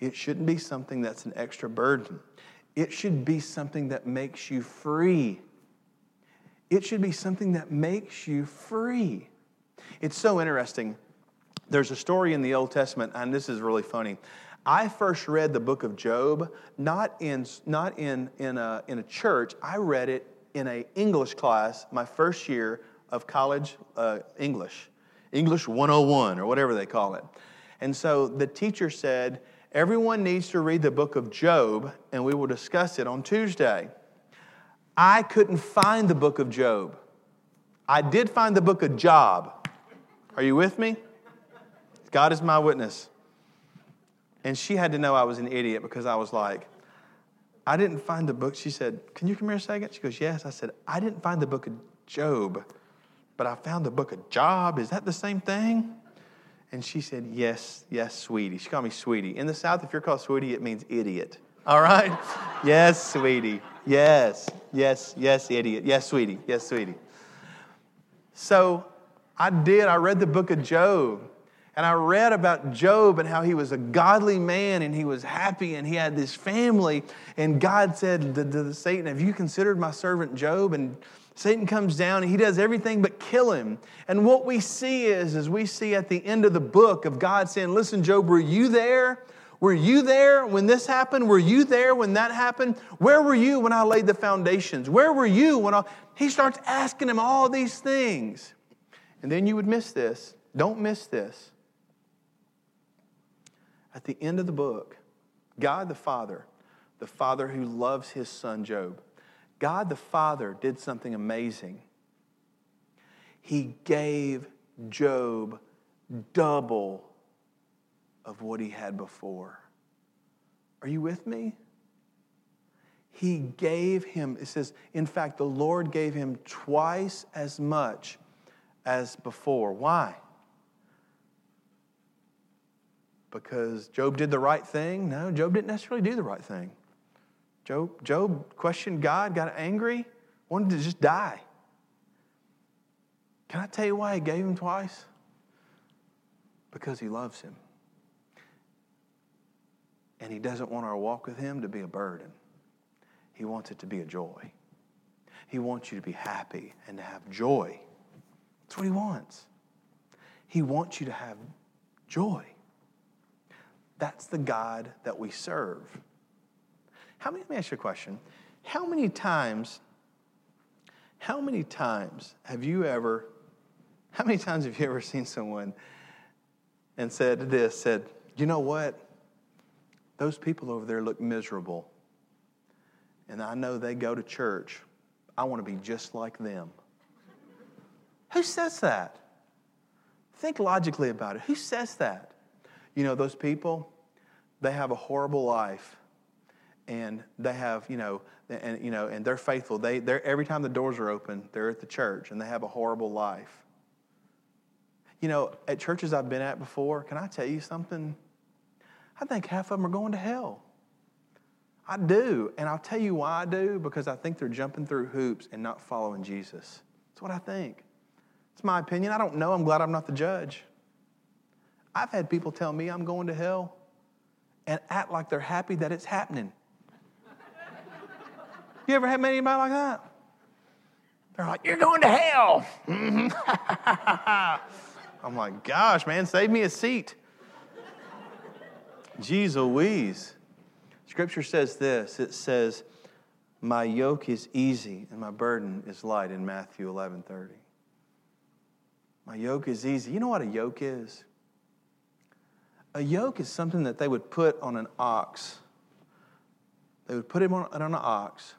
It 0.00 0.14
shouldn't 0.14 0.46
be 0.46 0.58
something 0.58 1.00
that's 1.00 1.26
an 1.26 1.32
extra 1.36 1.68
burden. 1.68 2.20
It 2.76 2.92
should 2.92 3.24
be 3.24 3.40
something 3.40 3.88
that 3.88 4.06
makes 4.06 4.50
you 4.50 4.62
free. 4.62 5.40
It 6.70 6.84
should 6.84 7.00
be 7.00 7.12
something 7.12 7.52
that 7.52 7.70
makes 7.70 8.26
you 8.26 8.44
free. 8.44 9.28
It's 10.00 10.18
so 10.18 10.40
interesting. 10.40 10.96
There's 11.70 11.90
a 11.90 11.96
story 11.96 12.34
in 12.34 12.42
the 12.42 12.54
Old 12.54 12.70
Testament, 12.70 13.12
and 13.14 13.32
this 13.32 13.48
is 13.48 13.60
really 13.60 13.82
funny. 13.82 14.18
I 14.66 14.88
first 14.88 15.28
read 15.28 15.52
the 15.52 15.60
book 15.60 15.82
of 15.82 15.94
Job 15.94 16.50
not 16.78 17.14
in, 17.20 17.46
not 17.66 17.98
in, 17.98 18.30
in, 18.38 18.58
a, 18.58 18.82
in 18.88 18.98
a 18.98 19.02
church. 19.04 19.54
I 19.62 19.76
read 19.76 20.08
it 20.08 20.26
in 20.54 20.66
an 20.66 20.84
English 20.94 21.34
class 21.34 21.86
my 21.92 22.04
first 22.04 22.48
year 22.48 22.80
of 23.10 23.26
college 23.26 23.76
uh, 23.96 24.20
English, 24.38 24.88
English 25.32 25.68
101 25.68 26.38
or 26.38 26.46
whatever 26.46 26.74
they 26.74 26.86
call 26.86 27.14
it. 27.14 27.24
And 27.80 27.94
so 27.94 28.26
the 28.26 28.46
teacher 28.46 28.88
said, 28.88 29.40
Everyone 29.74 30.22
needs 30.22 30.50
to 30.50 30.60
read 30.60 30.82
the 30.82 30.90
book 30.92 31.16
of 31.16 31.30
Job, 31.30 31.92
and 32.12 32.24
we 32.24 32.32
will 32.32 32.46
discuss 32.46 33.00
it 33.00 33.08
on 33.08 33.24
Tuesday. 33.24 33.88
I 34.96 35.24
couldn't 35.24 35.56
find 35.56 36.08
the 36.08 36.14
book 36.14 36.38
of 36.38 36.48
Job. 36.48 36.96
I 37.88 38.00
did 38.00 38.30
find 38.30 38.56
the 38.56 38.60
book 38.60 38.82
of 38.82 38.94
Job. 38.94 39.68
Are 40.36 40.44
you 40.44 40.54
with 40.54 40.78
me? 40.78 40.94
God 42.12 42.32
is 42.32 42.40
my 42.40 42.56
witness. 42.56 43.08
And 44.44 44.56
she 44.56 44.76
had 44.76 44.92
to 44.92 44.98
know 44.98 45.16
I 45.16 45.24
was 45.24 45.38
an 45.38 45.50
idiot 45.52 45.82
because 45.82 46.06
I 46.06 46.14
was 46.14 46.32
like, 46.32 46.68
I 47.66 47.76
didn't 47.76 47.98
find 47.98 48.28
the 48.28 48.34
book. 48.34 48.54
She 48.54 48.70
said, 48.70 49.00
Can 49.14 49.26
you 49.26 49.34
come 49.34 49.48
here 49.48 49.56
a 49.56 49.60
second? 49.60 49.92
She 49.92 50.00
goes, 50.00 50.20
Yes. 50.20 50.46
I 50.46 50.50
said, 50.50 50.70
I 50.86 51.00
didn't 51.00 51.20
find 51.20 51.42
the 51.42 51.48
book 51.48 51.66
of 51.66 51.72
Job, 52.06 52.64
but 53.36 53.48
I 53.48 53.56
found 53.56 53.84
the 53.84 53.90
book 53.90 54.12
of 54.12 54.30
Job. 54.30 54.78
Is 54.78 54.90
that 54.90 55.04
the 55.04 55.12
same 55.12 55.40
thing? 55.40 55.96
And 56.74 56.84
she 56.84 57.00
said, 57.00 57.28
Yes, 57.30 57.84
yes, 57.88 58.18
sweetie. 58.18 58.58
She 58.58 58.68
called 58.68 58.82
me 58.82 58.90
sweetie. 58.90 59.36
In 59.36 59.46
the 59.46 59.54
South, 59.54 59.84
if 59.84 59.92
you're 59.92 60.02
called 60.02 60.20
sweetie, 60.20 60.54
it 60.54 60.60
means 60.60 60.84
idiot. 60.88 61.38
All 61.68 61.80
right? 61.80 62.10
yes, 62.64 63.12
sweetie. 63.12 63.62
Yes, 63.86 64.50
yes, 64.72 65.14
yes, 65.16 65.52
idiot. 65.52 65.84
Yes, 65.84 66.08
sweetie. 66.08 66.40
Yes, 66.48 66.66
sweetie. 66.66 66.96
So 68.32 68.84
I 69.38 69.50
did. 69.50 69.86
I 69.86 69.94
read 69.94 70.18
the 70.18 70.26
book 70.26 70.50
of 70.50 70.64
Job. 70.64 71.20
And 71.76 71.86
I 71.86 71.92
read 71.92 72.32
about 72.32 72.72
Job 72.72 73.20
and 73.20 73.28
how 73.28 73.42
he 73.42 73.54
was 73.54 73.70
a 73.70 73.76
godly 73.76 74.40
man 74.40 74.82
and 74.82 74.92
he 74.92 75.04
was 75.04 75.22
happy 75.22 75.76
and 75.76 75.86
he 75.86 75.94
had 75.94 76.16
this 76.16 76.34
family. 76.34 77.04
And 77.36 77.60
God 77.60 77.96
said 77.96 78.34
to, 78.34 78.44
to 78.44 78.74
Satan, 78.74 79.06
Have 79.06 79.20
you 79.20 79.32
considered 79.32 79.78
my 79.78 79.92
servant 79.92 80.34
Job? 80.34 80.72
And 80.72 80.96
Satan 81.34 81.66
comes 81.66 81.96
down 81.96 82.22
and 82.22 82.30
he 82.30 82.36
does 82.36 82.58
everything 82.58 83.02
but 83.02 83.18
kill 83.18 83.52
him. 83.52 83.78
And 84.06 84.24
what 84.24 84.44
we 84.44 84.60
see 84.60 85.06
is, 85.06 85.34
is 85.34 85.48
we 85.48 85.66
see 85.66 85.94
at 85.94 86.08
the 86.08 86.24
end 86.24 86.44
of 86.44 86.52
the 86.52 86.60
book 86.60 87.04
of 87.04 87.18
God 87.18 87.48
saying, 87.48 87.74
Listen, 87.74 88.02
Job, 88.02 88.28
were 88.28 88.38
you 88.38 88.68
there? 88.68 89.24
Were 89.58 89.72
you 89.72 90.02
there 90.02 90.46
when 90.46 90.66
this 90.66 90.86
happened? 90.86 91.28
Were 91.28 91.38
you 91.38 91.64
there 91.64 91.94
when 91.94 92.12
that 92.14 92.30
happened? 92.30 92.76
Where 92.98 93.22
were 93.22 93.34
you 93.34 93.60
when 93.60 93.72
I 93.72 93.82
laid 93.82 94.06
the 94.06 94.14
foundations? 94.14 94.90
Where 94.90 95.12
were 95.12 95.26
you 95.26 95.58
when 95.58 95.74
I. 95.74 95.84
He 96.14 96.28
starts 96.28 96.58
asking 96.66 97.08
him 97.08 97.18
all 97.18 97.48
these 97.48 97.80
things. 97.80 98.54
And 99.22 99.32
then 99.32 99.46
you 99.46 99.56
would 99.56 99.66
miss 99.66 99.92
this. 99.92 100.34
Don't 100.56 100.80
miss 100.80 101.06
this 101.06 101.50
at 103.94 104.04
the 104.04 104.16
end 104.20 104.40
of 104.40 104.46
the 104.46 104.52
book, 104.52 104.96
God 105.58 105.88
the 105.88 105.94
Father, 105.94 106.44
the 106.98 107.06
Father 107.06 107.48
who 107.48 107.64
loves 107.64 108.10
his 108.10 108.28
son 108.28 108.64
Job, 108.64 109.00
God 109.58 109.88
the 109.88 109.96
Father 109.96 110.56
did 110.60 110.78
something 110.78 111.14
amazing. 111.14 111.80
He 113.40 113.76
gave 113.84 114.46
Job 114.88 115.60
double 116.32 117.04
of 118.24 118.42
what 118.42 118.60
he 118.60 118.70
had 118.70 118.96
before. 118.96 119.60
Are 120.82 120.88
you 120.88 121.00
with 121.00 121.26
me? 121.26 121.56
He 123.12 123.38
gave 123.38 124.04
him, 124.04 124.36
it 124.40 124.46
says, 124.46 124.72
in 124.92 125.06
fact, 125.06 125.38
the 125.38 125.44
Lord 125.44 125.92
gave 125.92 126.14
him 126.14 126.36
twice 126.44 127.26
as 127.34 127.60
much 127.60 128.18
as 128.84 129.16
before. 129.16 129.72
Why? 129.72 130.16
because 133.34 133.88
Job 133.88 134.16
did 134.16 134.30
the 134.30 134.38
right 134.38 134.64
thing? 134.64 135.10
No, 135.10 135.30
Job 135.30 135.52
didn't 135.52 135.66
necessarily 135.66 136.08
do 136.08 136.16
the 136.16 136.22
right 136.22 136.42
thing. 136.42 136.70
Job, 137.64 138.04
Job 138.04 138.56
questioned 138.56 139.00
God, 139.00 139.34
got 139.34 139.54
angry, 139.56 140.04
wanted 140.48 140.70
to 140.70 140.78
just 140.78 141.00
die. 141.00 141.40
Can 143.48 143.60
I 143.60 143.66
tell 143.66 143.86
you 143.86 143.96
why 143.96 144.14
he 144.14 144.20
gave 144.20 144.44
him 144.44 144.56
twice? 144.56 145.04
Because 146.70 146.98
he 146.98 147.08
loves 147.08 147.40
him. 147.40 147.54
And 150.20 150.32
he 150.32 150.38
doesn't 150.38 150.70
want 150.70 150.84
our 150.84 150.96
walk 150.96 151.26
with 151.26 151.38
him 151.38 151.62
to 151.62 151.68
be 151.68 151.80
a 151.80 151.86
burden. 151.86 152.32
He 153.32 153.44
wants 153.44 153.70
it 153.70 153.78
to 153.80 153.86
be 153.86 154.00
a 154.00 154.04
joy. 154.04 154.50
He 155.48 155.58
wants 155.58 155.92
you 155.92 156.00
to 156.00 156.04
be 156.04 156.12
happy 156.12 156.74
and 156.88 156.96
to 156.96 157.02
have 157.02 157.28
joy. 157.30 157.78
That's 158.62 158.76
what 158.76 158.84
he 158.84 158.90
wants. 158.90 159.46
He 160.48 160.62
wants 160.62 161.00
you 161.00 161.06
to 161.06 161.12
have 161.12 161.36
joy. 162.08 162.44
That's 163.98 164.26
the 164.26 164.38
God 164.38 164.90
that 165.04 165.18
we 165.18 165.30
serve. 165.30 165.82
How 167.24 167.30
many, 167.30 167.42
let 167.44 167.48
me 167.48 167.56
ask 167.56 167.70
you 167.70 167.76
a 167.76 167.78
question. 167.78 168.20
How 168.64 168.84
many 168.84 169.08
times, 169.08 169.80
how 171.16 171.40
many 171.40 171.62
times 171.62 172.34
have 172.42 172.62
you 172.62 172.84
ever, 172.84 173.24
how 174.10 174.24
many 174.24 174.36
times 174.36 174.66
have 174.66 174.78
you 174.78 174.84
ever 174.84 175.00
seen 175.00 175.24
someone 175.24 175.72
and 176.98 177.10
said 177.10 177.50
this, 177.50 177.80
said, 177.80 178.04
you 178.36 178.44
know 178.44 178.58
what? 178.58 179.00
Those 180.18 180.36
people 180.36 180.70
over 180.70 180.84
there 180.84 181.00
look 181.00 181.18
miserable. 181.18 181.90
And 183.30 183.42
I 183.42 183.54
know 183.54 183.78
they 183.78 183.94
go 183.94 184.14
to 184.14 184.22
church. 184.22 184.80
I 185.38 185.44
want 185.44 185.64
to 185.64 185.72
be 185.72 185.80
just 185.82 186.14
like 186.14 186.36
them. 186.36 186.68
Who 188.34 188.42
says 188.42 188.80
that? 188.80 189.16
Think 190.34 190.58
logically 190.58 191.08
about 191.08 191.36
it. 191.36 191.42
Who 191.46 191.54
says 191.54 191.94
that? 191.94 192.32
You 192.94 193.02
know, 193.02 193.14
those 193.14 193.34
people, 193.34 193.90
they 194.60 194.72
have 194.72 194.90
a 194.90 194.94
horrible 194.94 195.44
life 195.44 195.96
and 196.88 197.22
they 197.38 197.52
have, 197.52 197.84
you 197.88 197.96
know, 197.96 198.20
and, 198.48 198.84
you 198.84 198.90
know, 198.90 199.08
and 199.08 199.24
they're 199.24 199.36
faithful. 199.36 199.78
They, 199.78 199.98
they're, 199.98 200.24
every 200.24 200.44
time 200.44 200.62
the 200.62 200.68
doors 200.68 200.98
are 200.98 201.08
open, 201.08 201.48
they're 201.52 201.70
at 201.70 201.80
the 201.80 201.86
church 201.86 202.30
and 202.30 202.40
they 202.40 202.46
have 202.46 202.62
a 202.62 202.68
horrible 202.68 203.10
life. 203.10 203.62
You 205.20 205.28
know, 205.28 205.52
at 205.66 205.78
churches 205.78 206.12
I've 206.12 206.28
been 206.28 206.42
at 206.42 206.58
before, 206.58 207.02
can 207.02 207.16
I 207.16 207.26
tell 207.26 207.46
you 207.46 207.60
something? 207.60 208.14
I 209.20 209.24
think 209.24 209.46
half 209.46 209.70
of 209.70 209.78
them 209.78 209.86
are 209.86 209.90
going 209.90 210.12
to 210.12 210.18
hell. 210.18 210.62
I 211.88 211.96
do. 211.96 212.52
And 212.58 212.68
I'll 212.68 212.78
tell 212.78 212.98
you 212.98 213.14
why 213.14 213.42
I 213.42 213.44
do 213.44 213.78
because 213.78 214.08
I 214.08 214.16
think 214.16 214.38
they're 214.38 214.48
jumping 214.48 214.86
through 214.86 215.06
hoops 215.06 215.48
and 215.52 215.62
not 215.62 215.80
following 215.80 216.22
Jesus. 216.22 216.82
That's 217.10 217.22
what 217.22 217.30
I 217.30 217.38
think. 217.38 217.84
It's 218.54 218.64
my 218.64 218.78
opinion. 218.78 219.12
I 219.12 219.18
don't 219.18 219.36
know. 219.36 219.52
I'm 219.52 219.64
glad 219.64 219.80
I'm 219.80 219.92
not 219.92 220.06
the 220.06 220.12
judge. 220.12 220.64
I've 221.94 222.10
had 222.10 222.28
people 222.28 222.52
tell 222.52 222.72
me 222.72 222.88
I'm 222.88 223.04
going 223.04 223.26
to 223.28 223.34
hell 223.34 223.76
and 224.66 224.80
act 224.90 225.12
like 225.12 225.28
they're 225.28 225.40
happy 225.40 225.74
that 225.76 225.92
it's 225.92 226.04
happening. 226.04 226.52
You 228.86 228.94
ever 228.94 229.06
had 229.06 229.24
anybody 229.24 229.58
like 229.58 229.70
that? 229.70 230.04
They're 231.36 231.46
like, 231.46 231.60
You're 231.64 231.76
going 231.76 232.00
to 232.02 232.08
hell. 232.08 232.66
I'm 235.24 235.36
like, 235.36 235.64
Gosh, 235.64 236.06
man, 236.06 236.26
save 236.26 236.50
me 236.50 236.62
a 236.62 236.70
seat. 236.70 237.14
Jeez 239.20 239.54
Louise. 239.54 240.34
Scripture 241.06 241.42
says 241.42 241.76
this 241.76 242.18
it 242.18 242.34
says, 242.34 242.82
My 243.60 243.84
yoke 243.84 244.28
is 244.28 244.48
easy 244.52 245.06
and 245.10 245.20
my 245.20 245.30
burden 245.30 245.84
is 245.86 246.02
light 246.04 246.30
in 246.30 246.44
Matthew 246.44 246.88
11 246.88 247.22
30. 247.22 247.54
My 249.26 249.36
yoke 249.36 249.68
is 249.68 249.86
easy. 249.86 250.12
You 250.12 250.20
know 250.20 250.28
what 250.28 250.42
a 250.42 250.46
yoke 250.46 250.78
is? 250.82 251.24
A 252.94 253.00
yoke 253.00 253.40
is 253.40 253.48
something 253.48 253.84
that 253.84 253.98
they 253.98 254.06
would 254.06 254.30
put 254.30 254.60
on 254.60 254.76
an 254.76 254.86
ox. 254.98 255.58
They 257.06 257.14
would 257.14 257.28
put 257.28 257.42
it 257.42 257.52
on, 257.52 257.66
on 257.72 257.82
an 257.82 257.94
ox. 257.94 258.54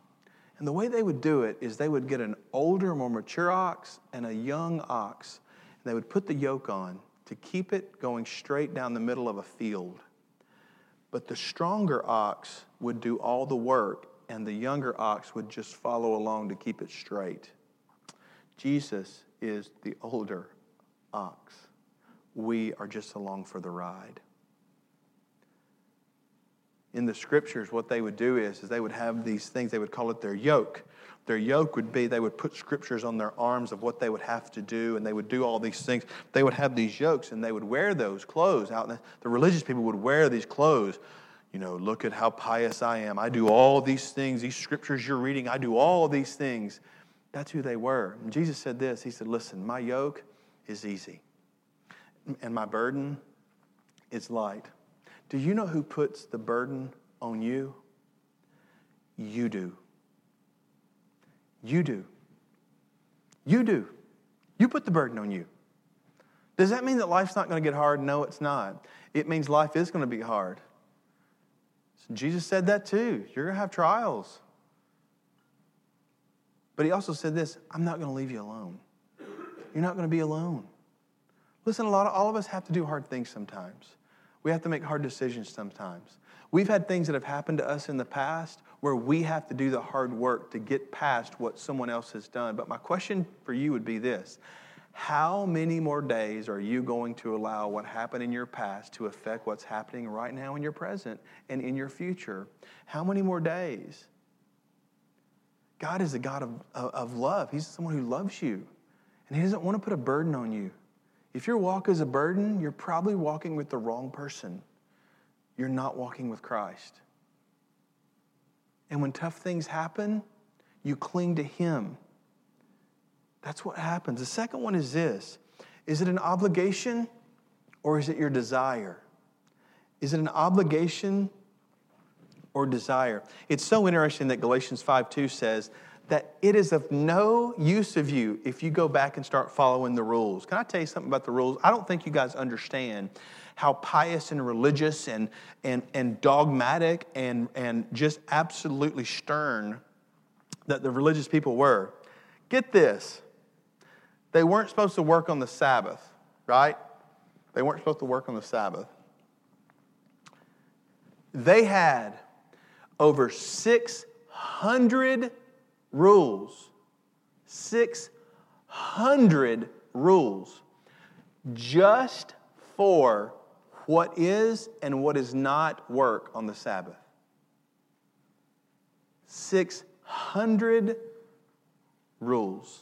And 0.58 0.68
the 0.68 0.72
way 0.72 0.88
they 0.88 1.04
would 1.04 1.22
do 1.22 1.44
it 1.44 1.58
is 1.60 1.78
they 1.78 1.90
would 1.90 2.08
get 2.08 2.22
an 2.22 2.36
older, 2.54 2.96
more 2.96 3.10
mature 3.10 3.52
ox 3.52 4.00
and 4.14 4.26
a 4.26 4.34
young 4.34 4.84
ox. 4.88 5.42
And 5.84 5.90
they 5.90 5.94
would 5.94 6.10
put 6.10 6.26
the 6.26 6.34
yoke 6.34 6.70
on 6.70 7.00
to 7.26 7.36
keep 7.36 7.74
it 7.74 8.00
going 8.00 8.26
straight 8.26 8.74
down 8.74 8.94
the 8.94 9.00
middle 9.00 9.28
of 9.28 9.38
a 9.38 9.44
field. 9.44 10.00
But 11.12 11.28
the 11.28 11.36
stronger 11.36 12.08
ox 12.08 12.66
would 12.80 13.02
do 13.02 13.18
all 13.18 13.46
the 13.46 13.56
work, 13.56 14.08
and 14.30 14.46
the 14.46 14.54
younger 14.54 15.00
ox 15.00 15.36
would 15.36 15.50
just 15.50 15.76
follow 15.76 16.16
along 16.16 16.50
to 16.50 16.56
keep 16.56 16.82
it 16.82 16.92
straight. 16.92 17.52
Jesus 18.58 19.24
is 19.42 19.72
the 19.82 19.96
older 20.02 20.50
ox. 21.14 21.54
We 22.34 22.74
are 22.76 22.88
just 22.88 23.16
along 23.16 23.46
for 23.46 23.60
the 23.60 23.70
ride 23.70 24.20
in 26.96 27.06
the 27.06 27.14
scriptures, 27.14 27.74
what 27.74 27.90
they 27.90 28.02
would 28.02 28.16
do 28.16 28.38
is, 28.38 28.64
is 28.64 28.70
they 28.70 28.80
would 28.80 28.94
have 28.94 29.26
these 29.26 29.50
things, 29.50 29.70
they 29.70 29.80
would 29.80 29.92
call 29.92 30.10
it 30.10 30.22
their 30.22 30.34
yoke. 30.34 30.82
Their 31.26 31.38
yoke 31.38 31.76
would 31.76 31.92
be 31.92 32.08
they 32.08 32.22
would 32.22 32.38
put 32.38 32.56
scriptures 32.56 33.04
on 33.04 33.18
their 33.18 33.38
arms 33.40 33.72
of 33.72 33.82
what 33.82 34.00
they 34.00 34.10
would 34.10 34.22
have 34.22 34.50
to 34.52 34.62
do, 34.62 34.96
and 34.96 35.06
they 35.06 35.12
would 35.12 35.28
do 35.28 35.44
all 35.44 35.60
these 35.60 35.82
things. 35.82 36.04
They 36.32 36.42
would 36.42 36.54
have 36.54 36.76
these 36.76 36.98
yokes, 37.00 37.32
and 37.32 37.44
they 37.44 37.52
would 37.52 37.64
wear 37.64 37.94
those 37.94 38.24
clothes 38.24 38.72
out. 38.72 38.88
The, 38.88 39.30
religious 39.30 39.62
people 39.62 39.84
would 39.84 39.96
wear 39.96 40.30
these 40.30 40.46
clothes. 40.46 41.00
You 41.52 41.60
know, 41.60 41.76
look 41.76 42.06
at 42.06 42.14
how 42.14 42.30
pious 42.30 42.82
I 42.82 43.00
am. 43.00 43.20
I 43.20 43.30
do 43.30 43.50
all 43.50 43.82
these 43.82 44.12
things. 44.12 44.42
These 44.42 44.56
scriptures 44.56 45.06
you're 45.06 45.18
reading, 45.18 45.48
I 45.48 45.58
do 45.58 45.76
all 45.76 46.08
these 46.08 46.36
things. 46.36 46.80
That's 47.32 47.52
who 47.52 47.62
they 47.62 47.76
were. 47.76 48.18
And 48.24 48.32
Jesus 48.32 48.58
said 48.58 48.80
this 48.80 49.04
He 49.04 49.12
said, 49.12 49.28
Listen, 49.28 49.66
my 49.66 49.80
yoke 49.80 50.24
is 50.68 50.86
easy, 50.86 51.20
and 52.42 52.54
my 52.54 52.66
burden 52.66 53.18
is 54.12 54.30
light. 54.30 54.66
Do 55.30 55.38
you 55.38 55.54
know 55.54 55.68
who 55.68 55.84
puts 55.84 56.26
the 56.26 56.38
burden 56.38 56.94
on 57.22 57.42
you? 57.42 57.74
You 59.18 59.50
do. 59.50 59.76
You 61.64 61.84
do. 61.84 62.06
You 63.46 63.64
do. 63.64 63.88
You 64.60 64.68
put 64.68 64.86
the 64.86 64.92
burden 64.92 65.18
on 65.18 65.32
you. 65.32 65.46
Does 66.58 66.70
that 66.70 66.84
mean 66.84 66.98
that 66.98 67.10
life's 67.10 67.36
not 67.36 67.50
going 67.50 67.62
to 67.62 67.68
get 67.68 67.76
hard? 67.76 68.02
No, 68.02 68.24
it's 68.24 68.40
not. 68.40 68.86
It 69.14 69.28
means 69.28 69.50
life 69.50 69.76
is 69.76 69.92
going 69.92 70.02
to 70.02 70.08
be 70.08 70.22
hard. 70.22 70.62
So 72.08 72.14
Jesus 72.14 72.46
said 72.46 72.68
that 72.68 72.86
too. 72.86 73.26
You're 73.36 73.46
going 73.46 73.56
to 73.56 73.60
have 73.60 73.72
trials. 73.72 74.40
But 76.76 76.86
he 76.86 76.92
also 76.92 77.14
said 77.14 77.36
this 77.36 77.58
I'm 77.72 77.84
not 77.84 77.98
going 77.98 78.08
to 78.08 78.14
leave 78.14 78.32
you 78.32 78.42
alone. 78.42 78.80
You're 79.74 79.84
not 79.84 79.96
going 79.96 80.08
to 80.08 80.12
be 80.12 80.20
alone. 80.20 80.64
Listen, 81.66 81.86
a 81.86 81.90
lot 81.90 82.08
of 82.08 82.14
all 82.14 82.30
of 82.30 82.36
us 82.36 82.48
have 82.48 82.64
to 82.66 82.72
do 82.72 82.86
hard 82.86 83.08
things 83.08 83.28
sometimes. 83.30 83.96
We 84.46 84.52
have 84.52 84.62
to 84.62 84.70
make 84.70 84.84
hard 84.84 85.02
decisions 85.02 85.50
sometimes. 85.50 86.20
We've 86.52 86.68
had 86.68 86.88
things 86.88 87.08
that 87.08 87.14
have 87.14 87.24
happened 87.24 87.58
to 87.58 87.68
us 87.68 87.90
in 87.90 87.98
the 87.98 88.06
past 88.06 88.62
where 88.82 88.96
we 88.96 89.24
have 89.24 89.48
to 89.48 89.56
do 89.56 89.72
the 89.72 89.82
hard 89.82 90.14
work 90.14 90.52
to 90.52 90.60
get 90.60 90.92
past 90.92 91.40
what 91.40 91.58
someone 91.58 91.90
else 91.90 92.12
has 92.12 92.28
done. 92.28 92.56
But 92.56 92.68
my 92.68 92.78
question 92.78 93.26
for 93.44 93.54
you 93.54 93.72
would 93.72 93.84
be 93.84 93.98
this 93.98 94.38
How 94.92 95.48
many 95.48 95.80
more 95.80 96.00
days 96.00 96.48
are 96.48 96.62
you 96.62 96.84
going 96.84 97.16
to 97.16 97.36
allow 97.36 97.68
what 97.70 97.86
happened 97.86 98.22
in 98.22 98.32
your 98.32 98.46
past 98.46 98.94
to 98.94 99.08
affect 99.08 99.48
what's 99.48 99.64
happening 99.64 100.08
right 100.08 100.34
now 100.34 100.54
in 100.54 100.62
your 100.62 100.72
present 100.72 101.20
and 101.50 101.60
in 101.60 101.76
your 101.76 101.90
future? 101.90 102.48
How 102.86 103.04
many 103.04 103.24
more 103.24 103.40
days? 103.40 104.06
God 105.80 106.04
is 106.04 106.14
a 106.14 106.20
God 106.20 106.44
of, 106.44 106.62
of 106.76 107.16
love. 107.16 107.50
He's 107.50 107.66
someone 107.66 107.98
who 107.98 108.04
loves 108.04 108.44
you, 108.44 108.68
and 109.28 109.38
He 109.38 109.42
doesn't 109.42 109.64
want 109.64 109.76
to 109.76 109.84
put 109.84 109.92
a 109.92 109.98
burden 109.98 110.36
on 110.36 110.52
you. 110.52 110.70
If 111.36 111.48
your 111.48 111.58
walk 111.58 111.90
is 111.90 112.00
a 112.00 112.06
burden, 112.06 112.62
you're 112.62 112.72
probably 112.72 113.14
walking 113.14 113.58
with 113.58 113.70
the 113.70 113.78
wrong 113.78 114.10
person. 114.10 114.62
You're 115.58 115.68
not 115.68 115.98
walking 115.98 116.30
with 116.30 116.42
Christ. 116.42 117.02
And 118.90 119.02
when 119.02 119.12
tough 119.12 119.36
things 119.36 119.68
happen, 119.68 120.24
you 120.82 120.96
cling 120.96 121.36
to 121.36 121.44
Him. 121.44 121.98
That's 123.42 123.66
what 123.66 123.78
happens. 123.78 124.22
The 124.22 124.26
second 124.26 124.62
one 124.62 124.76
is 124.76 124.94
this 124.94 125.38
Is 125.86 126.02
it 126.02 126.08
an 126.08 126.20
obligation 126.20 127.06
or 127.84 128.00
is 128.00 128.08
it 128.08 128.16
your 128.16 128.30
desire? 128.30 128.98
Is 130.00 130.14
it 130.14 130.22
an 130.22 130.30
obligation 130.30 131.30
or 132.54 132.66
desire? 132.66 133.24
It's 133.50 133.66
so 133.66 133.90
interesting 133.90 134.30
that 134.30 134.38
Galatians 134.38 134.82
5 134.82 135.10
2 135.10 135.28
says 135.28 135.70
that 136.08 136.36
it 136.42 136.56
is 136.56 136.72
of 136.72 136.92
no 136.92 137.54
use 137.58 137.98
of 137.98 138.10
you 138.10 138.40
if 138.44 138.62
you 138.62 138.70
go 138.70 138.88
back 138.88 139.18
and 139.18 139.26
start 139.26 139.52
following 139.52 139.96
the 139.96 140.04
rules. 140.04 140.46
Can 140.46 140.58
I 140.58 140.64
tell 140.64 140.82
you 140.82 140.88
something 140.88 141.10
about 141.10 141.26
the 141.26 141.32
rules? 141.32 141.58
I 141.64 141.72
don't 141.72 141.88
think 141.88 142.06
you 142.06 142.12
guys 142.12 142.36
understand 142.36 143.10
how 143.56 143.74
pious 143.74 144.32
and 144.32 144.46
religious 144.46 145.08
and, 145.08 145.30
and, 145.64 145.82
and 145.94 146.20
dogmatic 146.22 147.08
and, 147.16 147.48
and 147.56 147.86
just 147.94 148.20
absolutely 148.30 149.06
stern 149.06 149.80
that 150.68 150.84
the 150.84 150.92
religious 150.92 151.28
people 151.28 151.56
were. 151.56 151.94
Get 152.50 152.72
this 152.72 153.22
they 154.36 154.44
weren't 154.44 154.70
supposed 154.70 154.94
to 154.96 155.02
work 155.02 155.30
on 155.30 155.40
the 155.40 155.48
Sabbath, 155.48 156.12
right? 156.46 156.76
They 157.54 157.62
weren't 157.62 157.80
supposed 157.80 158.00
to 158.00 158.06
work 158.06 158.28
on 158.28 158.36
the 158.36 158.42
Sabbath. 158.42 158.90
They 161.34 161.64
had 161.64 162.20
over 163.00 163.30
600 163.30 165.32
rules. 165.92 166.72
600 167.46 169.70
rules 169.94 170.62
just 171.54 172.34
for 172.76 173.34
what 173.86 174.18
is 174.18 174.70
and 174.82 175.04
what 175.04 175.16
is 175.16 175.34
not 175.34 175.90
work 175.90 176.30
on 176.34 176.46
the 176.46 176.56
Sabbath. 176.56 176.98
600 179.28 180.98
rules. 182.20 182.82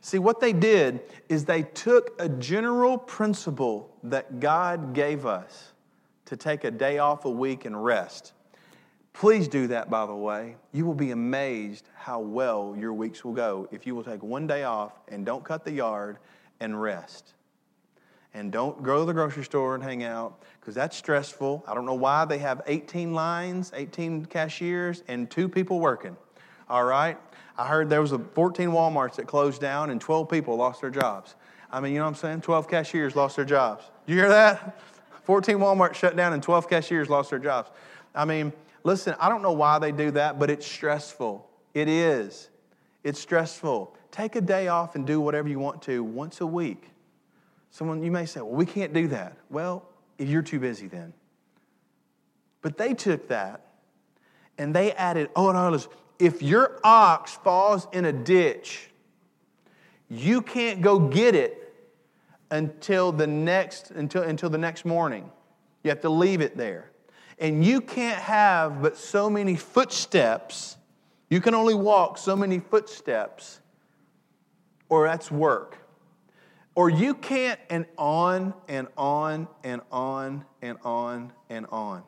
See, 0.00 0.18
what 0.18 0.38
they 0.38 0.52
did 0.52 1.00
is 1.30 1.46
they 1.46 1.62
took 1.62 2.20
a 2.20 2.28
general 2.28 2.98
principle 2.98 3.96
that 4.02 4.38
God 4.38 4.92
gave 4.92 5.24
us 5.24 5.72
to 6.26 6.36
take 6.36 6.64
a 6.64 6.70
day 6.70 6.98
off 6.98 7.24
a 7.24 7.30
week 7.30 7.64
and 7.64 7.82
rest. 7.82 8.33
Please 9.14 9.46
do 9.46 9.68
that, 9.68 9.88
by 9.88 10.04
the 10.06 10.14
way. 10.14 10.56
You 10.72 10.84
will 10.84 10.94
be 10.94 11.12
amazed 11.12 11.88
how 11.94 12.18
well 12.18 12.74
your 12.76 12.92
weeks 12.92 13.24
will 13.24 13.32
go 13.32 13.68
if 13.70 13.86
you 13.86 13.94
will 13.94 14.02
take 14.02 14.22
one 14.22 14.46
day 14.46 14.64
off 14.64 14.92
and 15.08 15.24
don't 15.24 15.44
cut 15.44 15.64
the 15.64 15.70
yard 15.70 16.18
and 16.58 16.80
rest. 16.80 17.32
And 18.34 18.50
don't 18.50 18.82
go 18.82 18.98
to 18.98 19.04
the 19.04 19.12
grocery 19.12 19.44
store 19.44 19.76
and 19.76 19.84
hang 19.84 20.02
out 20.02 20.42
because 20.60 20.74
that's 20.74 20.96
stressful. 20.96 21.62
I 21.68 21.74
don't 21.74 21.86
know 21.86 21.94
why 21.94 22.24
they 22.24 22.38
have 22.38 22.62
18 22.66 23.14
lines, 23.14 23.70
18 23.72 24.26
cashiers, 24.26 25.04
and 25.06 25.30
two 25.30 25.48
people 25.48 25.78
working. 25.78 26.16
All 26.68 26.84
right? 26.84 27.16
I 27.56 27.68
heard 27.68 27.88
there 27.88 28.00
was 28.00 28.10
a 28.10 28.18
14 28.18 28.70
Walmarts 28.70 29.14
that 29.14 29.28
closed 29.28 29.60
down 29.60 29.90
and 29.90 30.00
12 30.00 30.28
people 30.28 30.56
lost 30.56 30.80
their 30.80 30.90
jobs. 30.90 31.36
I 31.70 31.80
mean, 31.80 31.92
you 31.92 31.98
know 31.98 32.04
what 32.04 32.10
I'm 32.10 32.14
saying? 32.16 32.40
12 32.40 32.66
cashiers 32.66 33.14
lost 33.14 33.36
their 33.36 33.44
jobs. 33.44 33.84
You 34.06 34.16
hear 34.16 34.28
that? 34.28 34.76
14 35.22 35.58
Walmarts 35.58 35.94
shut 35.94 36.16
down 36.16 36.32
and 36.32 36.42
12 36.42 36.68
cashiers 36.68 37.08
lost 37.08 37.30
their 37.30 37.38
jobs. 37.38 37.70
I 38.12 38.24
mean, 38.24 38.52
Listen, 38.84 39.16
I 39.18 39.28
don't 39.28 39.42
know 39.42 39.52
why 39.52 39.78
they 39.78 39.92
do 39.92 40.10
that, 40.12 40.38
but 40.38 40.50
it's 40.50 40.66
stressful. 40.66 41.48
It 41.72 41.88
is. 41.88 42.50
It's 43.02 43.18
stressful. 43.18 43.96
Take 44.10 44.36
a 44.36 44.40
day 44.40 44.68
off 44.68 44.94
and 44.94 45.06
do 45.06 45.20
whatever 45.20 45.48
you 45.48 45.58
want 45.58 45.82
to 45.82 46.04
once 46.04 46.40
a 46.40 46.46
week. 46.46 46.90
Someone, 47.70 48.02
you 48.02 48.12
may 48.12 48.26
say, 48.26 48.40
well, 48.40 48.52
we 48.52 48.66
can't 48.66 48.92
do 48.92 49.08
that. 49.08 49.36
Well, 49.50 49.88
if 50.18 50.28
you're 50.28 50.42
too 50.42 50.60
busy 50.60 50.86
then. 50.86 51.12
But 52.62 52.76
they 52.76 52.94
took 52.94 53.28
that 53.28 53.66
and 54.56 54.74
they 54.74 54.92
added, 54.92 55.30
oh, 55.34 55.50
no, 55.50 55.70
listen, 55.70 55.90
if 56.18 56.42
your 56.42 56.78
ox 56.84 57.32
falls 57.32 57.88
in 57.92 58.04
a 58.04 58.12
ditch, 58.12 58.90
you 60.08 60.40
can't 60.42 60.80
go 60.80 60.98
get 60.98 61.34
it 61.34 61.60
until 62.50 63.10
the 63.10 63.26
next 63.26 63.90
until, 63.90 64.22
until 64.22 64.48
the 64.48 64.58
next 64.58 64.84
morning. 64.84 65.30
You 65.82 65.90
have 65.90 66.00
to 66.02 66.08
leave 66.08 66.40
it 66.40 66.56
there. 66.56 66.90
And 67.38 67.64
you 67.64 67.80
can't 67.80 68.20
have 68.20 68.80
but 68.80 68.96
so 68.96 69.28
many 69.28 69.56
footsteps. 69.56 70.76
You 71.30 71.40
can 71.40 71.54
only 71.54 71.74
walk 71.74 72.18
so 72.18 72.36
many 72.36 72.60
footsteps, 72.60 73.60
or 74.88 75.06
that's 75.06 75.30
work. 75.30 75.78
Or 76.76 76.90
you 76.90 77.14
can't, 77.14 77.58
and 77.70 77.86
on 77.96 78.54
and 78.68 78.88
on 78.96 79.48
and 79.62 79.80
on 79.90 80.44
and 80.60 80.78
on 80.84 81.32
and 81.48 81.66
on. 81.70 82.02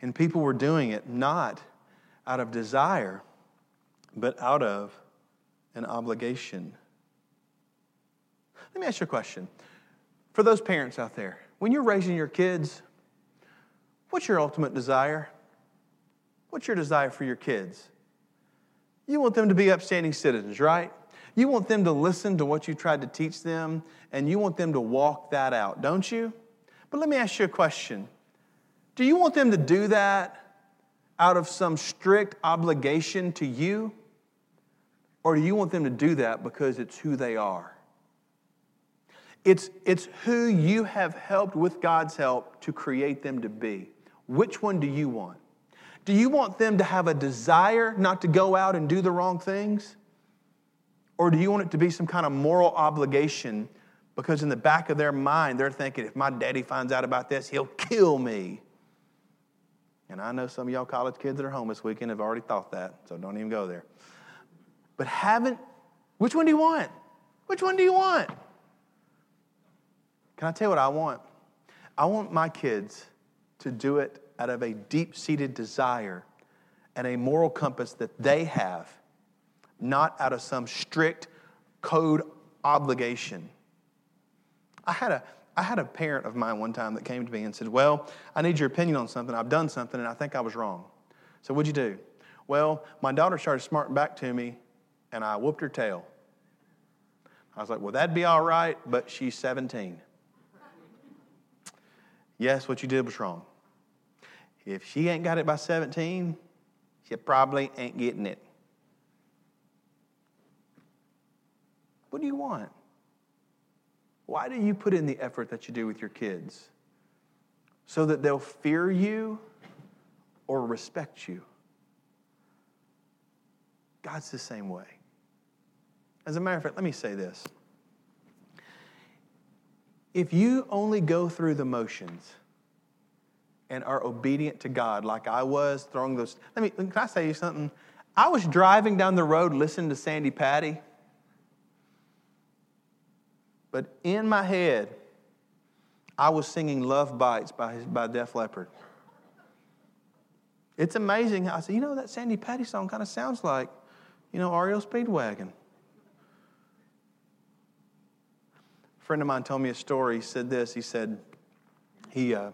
And 0.00 0.14
people 0.14 0.40
were 0.40 0.52
doing 0.52 0.90
it 0.90 1.08
not 1.08 1.62
out 2.26 2.40
of 2.40 2.50
desire, 2.50 3.22
but 4.16 4.40
out 4.40 4.62
of 4.62 4.92
an 5.74 5.84
obligation. 5.84 6.74
Let 8.74 8.80
me 8.80 8.86
ask 8.86 9.00
you 9.00 9.04
a 9.04 9.08
question. 9.08 9.48
For 10.32 10.42
those 10.42 10.60
parents 10.60 10.98
out 10.98 11.14
there, 11.14 11.38
when 11.58 11.72
you're 11.72 11.82
raising 11.82 12.16
your 12.16 12.28
kids, 12.28 12.82
what's 14.12 14.28
your 14.28 14.38
ultimate 14.38 14.74
desire? 14.74 15.28
What's 16.50 16.68
your 16.68 16.76
desire 16.76 17.10
for 17.10 17.24
your 17.24 17.34
kids? 17.34 17.88
You 19.06 19.20
want 19.20 19.34
them 19.34 19.48
to 19.48 19.54
be 19.54 19.70
upstanding 19.70 20.12
citizens, 20.12 20.60
right? 20.60 20.92
You 21.34 21.48
want 21.48 21.66
them 21.66 21.84
to 21.84 21.92
listen 21.92 22.36
to 22.38 22.44
what 22.44 22.68
you 22.68 22.74
tried 22.74 23.00
to 23.00 23.06
teach 23.06 23.42
them, 23.42 23.82
and 24.12 24.28
you 24.28 24.38
want 24.38 24.58
them 24.58 24.74
to 24.74 24.80
walk 24.80 25.30
that 25.30 25.54
out, 25.54 25.80
don't 25.80 26.12
you? 26.12 26.32
But 26.90 27.00
let 27.00 27.08
me 27.08 27.16
ask 27.16 27.38
you 27.38 27.46
a 27.46 27.48
question 27.48 28.06
Do 28.96 29.04
you 29.04 29.16
want 29.16 29.34
them 29.34 29.50
to 29.50 29.56
do 29.56 29.88
that 29.88 30.38
out 31.18 31.38
of 31.38 31.48
some 31.48 31.78
strict 31.78 32.36
obligation 32.44 33.32
to 33.32 33.46
you? 33.46 33.92
Or 35.24 35.36
do 35.36 35.40
you 35.40 35.54
want 35.54 35.70
them 35.70 35.84
to 35.84 35.90
do 35.90 36.16
that 36.16 36.42
because 36.42 36.78
it's 36.78 36.98
who 36.98 37.16
they 37.16 37.36
are? 37.36 37.76
It's, 39.44 39.70
it's 39.86 40.08
who 40.24 40.46
you 40.46 40.84
have 40.84 41.14
helped 41.14 41.56
with 41.56 41.80
God's 41.80 42.16
help 42.16 42.60
to 42.60 42.72
create 42.72 43.22
them 43.22 43.40
to 43.40 43.48
be. 43.48 43.88
Which 44.32 44.62
one 44.62 44.80
do 44.80 44.86
you 44.86 45.10
want? 45.10 45.36
Do 46.06 46.14
you 46.14 46.30
want 46.30 46.56
them 46.56 46.78
to 46.78 46.84
have 46.84 47.06
a 47.06 47.12
desire 47.12 47.94
not 47.98 48.22
to 48.22 48.28
go 48.28 48.56
out 48.56 48.74
and 48.74 48.88
do 48.88 49.02
the 49.02 49.10
wrong 49.10 49.38
things? 49.38 49.96
Or 51.18 51.30
do 51.30 51.36
you 51.36 51.50
want 51.50 51.64
it 51.64 51.70
to 51.72 51.78
be 51.78 51.90
some 51.90 52.06
kind 52.06 52.24
of 52.24 52.32
moral 52.32 52.70
obligation 52.70 53.68
because 54.16 54.42
in 54.42 54.48
the 54.48 54.56
back 54.56 54.88
of 54.88 54.96
their 54.96 55.12
mind, 55.12 55.60
they're 55.60 55.70
thinking, 55.70 56.06
if 56.06 56.16
my 56.16 56.30
daddy 56.30 56.62
finds 56.62 56.92
out 56.94 57.04
about 57.04 57.28
this, 57.28 57.50
he'll 57.50 57.66
kill 57.66 58.18
me? 58.18 58.62
And 60.08 60.18
I 60.18 60.32
know 60.32 60.46
some 60.46 60.66
of 60.66 60.72
y'all 60.72 60.86
college 60.86 61.16
kids 61.18 61.36
that 61.36 61.44
are 61.44 61.50
home 61.50 61.68
this 61.68 61.84
weekend 61.84 62.10
have 62.10 62.20
already 62.20 62.40
thought 62.40 62.72
that, 62.72 63.00
so 63.04 63.18
don't 63.18 63.36
even 63.36 63.50
go 63.50 63.66
there. 63.66 63.84
But 64.96 65.08
haven't, 65.08 65.58
which 66.16 66.34
one 66.34 66.46
do 66.46 66.52
you 66.52 66.58
want? 66.58 66.90
Which 67.48 67.60
one 67.60 67.76
do 67.76 67.82
you 67.82 67.92
want? 67.92 68.30
Can 70.38 70.48
I 70.48 70.52
tell 70.52 70.66
you 70.66 70.70
what 70.70 70.78
I 70.78 70.88
want? 70.88 71.20
I 71.98 72.06
want 72.06 72.32
my 72.32 72.48
kids 72.48 73.04
to 73.58 73.70
do 73.70 73.98
it 73.98 74.21
out 74.38 74.50
of 74.50 74.62
a 74.62 74.72
deep 74.74 75.16
seated 75.16 75.54
desire 75.54 76.24
and 76.96 77.06
a 77.06 77.16
moral 77.16 77.50
compass 77.50 77.92
that 77.94 78.16
they 78.22 78.44
have 78.44 78.92
not 79.80 80.18
out 80.20 80.32
of 80.32 80.40
some 80.40 80.66
strict 80.66 81.26
code 81.80 82.22
obligation. 82.64 83.48
I 84.84 84.92
had 84.92 85.12
a 85.12 85.22
I 85.56 85.62
had 85.62 85.78
a 85.78 85.84
parent 85.84 86.24
of 86.24 86.34
mine 86.34 86.58
one 86.58 86.72
time 86.72 86.94
that 86.94 87.04
came 87.04 87.26
to 87.26 87.32
me 87.32 87.42
and 87.42 87.54
said, 87.54 87.68
Well, 87.68 88.08
I 88.34 88.42
need 88.42 88.58
your 88.58 88.68
opinion 88.68 88.96
on 88.96 89.06
something. 89.06 89.34
I've 89.34 89.50
done 89.50 89.68
something 89.68 90.00
and 90.00 90.08
I 90.08 90.14
think 90.14 90.34
I 90.34 90.40
was 90.40 90.54
wrong. 90.54 90.84
So, 91.42 91.52
what'd 91.52 91.66
you 91.66 91.72
do? 91.72 91.98
Well, 92.48 92.84
my 93.02 93.12
daughter 93.12 93.36
started 93.36 93.60
smarting 93.60 93.94
back 93.94 94.16
to 94.16 94.32
me 94.32 94.56
and 95.12 95.22
I 95.22 95.36
whooped 95.36 95.60
her 95.60 95.68
tail. 95.68 96.06
I 97.54 97.60
was 97.60 97.68
like, 97.68 97.80
Well, 97.80 97.92
that'd 97.92 98.14
be 98.14 98.24
all 98.24 98.40
right, 98.40 98.78
but 98.86 99.10
she's 99.10 99.34
17. 99.34 100.00
yes, 102.38 102.66
what 102.66 102.82
you 102.82 102.88
did 102.88 103.04
was 103.04 103.20
wrong. 103.20 103.42
If 104.64 104.84
she 104.84 105.08
ain't 105.08 105.24
got 105.24 105.38
it 105.38 105.46
by 105.46 105.56
17, 105.56 106.36
she 107.08 107.16
probably 107.16 107.70
ain't 107.76 107.98
getting 107.98 108.26
it. 108.26 108.38
What 112.10 112.20
do 112.20 112.26
you 112.26 112.36
want? 112.36 112.68
Why 114.26 114.48
do 114.48 114.54
you 114.54 114.74
put 114.74 114.94
in 114.94 115.06
the 115.06 115.18
effort 115.18 115.48
that 115.50 115.66
you 115.66 115.74
do 115.74 115.86
with 115.86 116.00
your 116.00 116.10
kids? 116.10 116.68
So 117.86 118.06
that 118.06 118.22
they'll 118.22 118.38
fear 118.38 118.90
you 118.90 119.38
or 120.46 120.64
respect 120.64 121.26
you? 121.26 121.42
God's 124.02 124.30
the 124.30 124.38
same 124.38 124.68
way. 124.68 124.86
As 126.26 126.36
a 126.36 126.40
matter 126.40 126.56
of 126.56 126.62
fact, 126.62 126.76
let 126.76 126.84
me 126.84 126.92
say 126.92 127.14
this. 127.14 127.44
If 130.14 130.32
you 130.32 130.66
only 130.70 131.00
go 131.00 131.28
through 131.28 131.54
the 131.54 131.64
motions 131.64 132.34
and 133.72 133.82
are 133.82 134.04
obedient 134.04 134.60
to 134.60 134.68
God 134.68 135.04
like 135.04 135.26
I 135.26 135.42
was, 135.42 135.88
throwing 135.90 136.14
those. 136.14 136.36
Let 136.54 136.62
me, 136.62 136.70
can 136.70 136.92
I 136.94 137.06
say 137.06 137.26
you 137.26 137.34
something? 137.34 137.72
I 138.16 138.28
was 138.28 138.46
driving 138.46 138.96
down 138.96 139.16
the 139.16 139.24
road 139.24 139.52
listening 139.52 139.88
to 139.88 139.96
Sandi 139.96 140.30
Patty 140.30 140.78
but 143.72 143.86
in 144.04 144.28
my 144.28 144.44
head, 144.44 144.94
I 146.16 146.28
was 146.28 146.46
singing 146.46 146.82
Love 146.82 147.18
Bites 147.18 147.50
by, 147.50 147.78
by 147.78 148.06
Def 148.06 148.36
Leppard. 148.36 148.68
It's 150.76 150.94
amazing. 150.94 151.48
I 151.48 151.60
said, 151.60 151.74
you 151.74 151.80
know, 151.80 151.96
that 151.96 152.10
Sandi 152.10 152.36
Patty 152.36 152.64
song 152.64 152.86
kind 152.86 153.02
of 153.02 153.08
sounds 153.08 153.42
like, 153.42 153.68
you 154.30 154.38
know, 154.38 154.54
REO 154.56 154.80
Speedwagon. 154.80 155.48
A 159.00 159.04
friend 159.04 159.22
of 159.22 159.26
mine 159.26 159.42
told 159.42 159.62
me 159.62 159.70
a 159.70 159.74
story. 159.74 160.16
He 160.16 160.22
said 160.22 160.50
this. 160.50 160.74
He 160.74 160.82
said 160.82 161.18
he, 162.10 162.34
uh, 162.34 162.50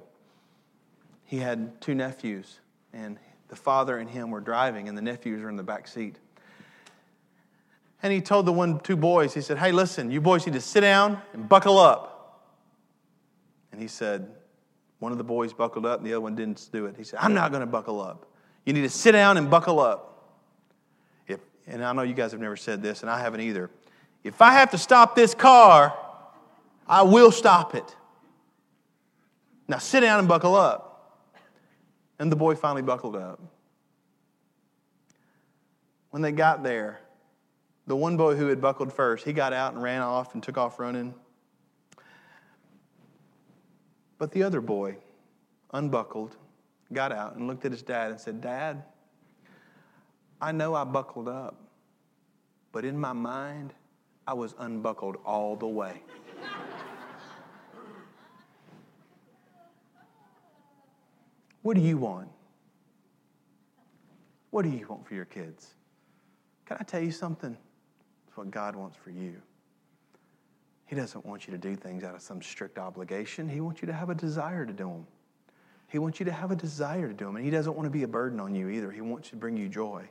he 1.28 1.36
had 1.36 1.78
two 1.82 1.94
nephews, 1.94 2.58
and 2.94 3.18
the 3.48 3.56
father 3.56 3.98
and 3.98 4.08
him 4.08 4.30
were 4.30 4.40
driving, 4.40 4.88
and 4.88 4.96
the 4.96 5.02
nephews 5.02 5.42
were 5.42 5.50
in 5.50 5.56
the 5.56 5.62
back 5.62 5.86
seat. 5.86 6.16
And 8.02 8.10
he 8.10 8.22
told 8.22 8.46
the 8.46 8.52
one, 8.52 8.80
two 8.80 8.96
boys, 8.96 9.34
he 9.34 9.42
said, 9.42 9.58
Hey, 9.58 9.70
listen, 9.70 10.10
you 10.10 10.22
boys 10.22 10.46
need 10.46 10.54
to 10.54 10.60
sit 10.62 10.80
down 10.80 11.20
and 11.34 11.46
buckle 11.46 11.76
up. 11.76 12.46
And 13.72 13.80
he 13.80 13.88
said, 13.88 14.26
One 15.00 15.12
of 15.12 15.18
the 15.18 15.24
boys 15.24 15.52
buckled 15.52 15.84
up 15.84 15.98
and 15.98 16.06
the 16.06 16.14
other 16.14 16.22
one 16.22 16.34
didn't 16.34 16.66
do 16.72 16.86
it. 16.86 16.96
He 16.96 17.04
said, 17.04 17.18
I'm 17.20 17.34
not 17.34 17.50
going 17.50 17.60
to 17.60 17.66
buckle 17.66 18.00
up. 18.00 18.24
You 18.64 18.72
need 18.72 18.82
to 18.82 18.88
sit 18.88 19.12
down 19.12 19.36
and 19.36 19.50
buckle 19.50 19.80
up. 19.80 20.32
If, 21.26 21.40
and 21.66 21.84
I 21.84 21.92
know 21.92 22.02
you 22.02 22.14
guys 22.14 22.32
have 22.32 22.40
never 22.40 22.56
said 22.56 22.82
this, 22.82 23.02
and 23.02 23.10
I 23.10 23.20
haven't 23.20 23.42
either. 23.42 23.68
If 24.24 24.40
I 24.40 24.52
have 24.52 24.70
to 24.70 24.78
stop 24.78 25.14
this 25.14 25.34
car, 25.34 25.94
I 26.86 27.02
will 27.02 27.30
stop 27.30 27.74
it. 27.74 27.96
Now 29.66 29.76
sit 29.76 30.00
down 30.00 30.20
and 30.20 30.26
buckle 30.26 30.56
up. 30.56 30.87
And 32.18 32.32
the 32.32 32.36
boy 32.36 32.54
finally 32.54 32.82
buckled 32.82 33.16
up. 33.16 33.40
When 36.10 36.22
they 36.22 36.32
got 36.32 36.62
there, 36.62 37.00
the 37.86 37.96
one 37.96 38.16
boy 38.16 38.34
who 38.34 38.48
had 38.48 38.60
buckled 38.60 38.92
first, 38.92 39.24
he 39.24 39.32
got 39.32 39.52
out 39.52 39.74
and 39.74 39.82
ran 39.82 40.02
off 40.02 40.34
and 40.34 40.42
took 40.42 40.58
off 40.58 40.78
running. 40.78 41.14
But 44.18 44.32
the 44.32 44.42
other 44.42 44.60
boy, 44.60 44.96
unbuckled, 45.72 46.36
got 46.92 47.12
out 47.12 47.36
and 47.36 47.46
looked 47.46 47.64
at 47.64 47.72
his 47.72 47.82
dad 47.82 48.10
and 48.10 48.20
said, 48.20 48.40
Dad, 48.40 48.82
I 50.40 50.52
know 50.52 50.74
I 50.74 50.84
buckled 50.84 51.28
up, 51.28 51.56
but 52.72 52.84
in 52.84 52.98
my 52.98 53.12
mind, 53.12 53.72
I 54.26 54.34
was 54.34 54.54
unbuckled 54.58 55.16
all 55.24 55.56
the 55.56 55.66
way. 55.66 56.02
What 61.68 61.76
do 61.76 61.82
you 61.82 61.98
want? 61.98 62.30
What 64.48 64.62
do 64.62 64.70
you 64.70 64.86
want 64.88 65.06
for 65.06 65.12
your 65.12 65.26
kids? 65.26 65.74
Can 66.64 66.78
I 66.80 66.82
tell 66.82 67.02
you 67.02 67.12
something? 67.12 67.54
It's 68.26 68.36
what 68.38 68.50
God 68.50 68.74
wants 68.74 68.96
for 68.96 69.10
you. 69.10 69.34
He 70.86 70.96
doesn't 70.96 71.26
want 71.26 71.46
you 71.46 71.50
to 71.50 71.58
do 71.58 71.76
things 71.76 72.04
out 72.04 72.14
of 72.14 72.22
some 72.22 72.40
strict 72.40 72.78
obligation. 72.78 73.50
He 73.50 73.60
wants 73.60 73.82
you 73.82 73.86
to 73.86 73.92
have 73.92 74.08
a 74.08 74.14
desire 74.14 74.64
to 74.64 74.72
do 74.72 74.84
them. 74.84 75.06
He 75.88 75.98
wants 75.98 76.18
you 76.18 76.24
to 76.24 76.32
have 76.32 76.50
a 76.50 76.56
desire 76.56 77.06
to 77.06 77.12
do 77.12 77.26
them. 77.26 77.36
And 77.36 77.44
He 77.44 77.50
doesn't 77.50 77.74
want 77.76 77.84
to 77.84 77.90
be 77.90 78.02
a 78.02 78.08
burden 78.08 78.40
on 78.40 78.54
you 78.54 78.70
either. 78.70 78.90
He 78.90 79.02
wants 79.02 79.28
to 79.28 79.36
bring 79.36 79.58
you 79.58 79.68
joy 79.68 80.08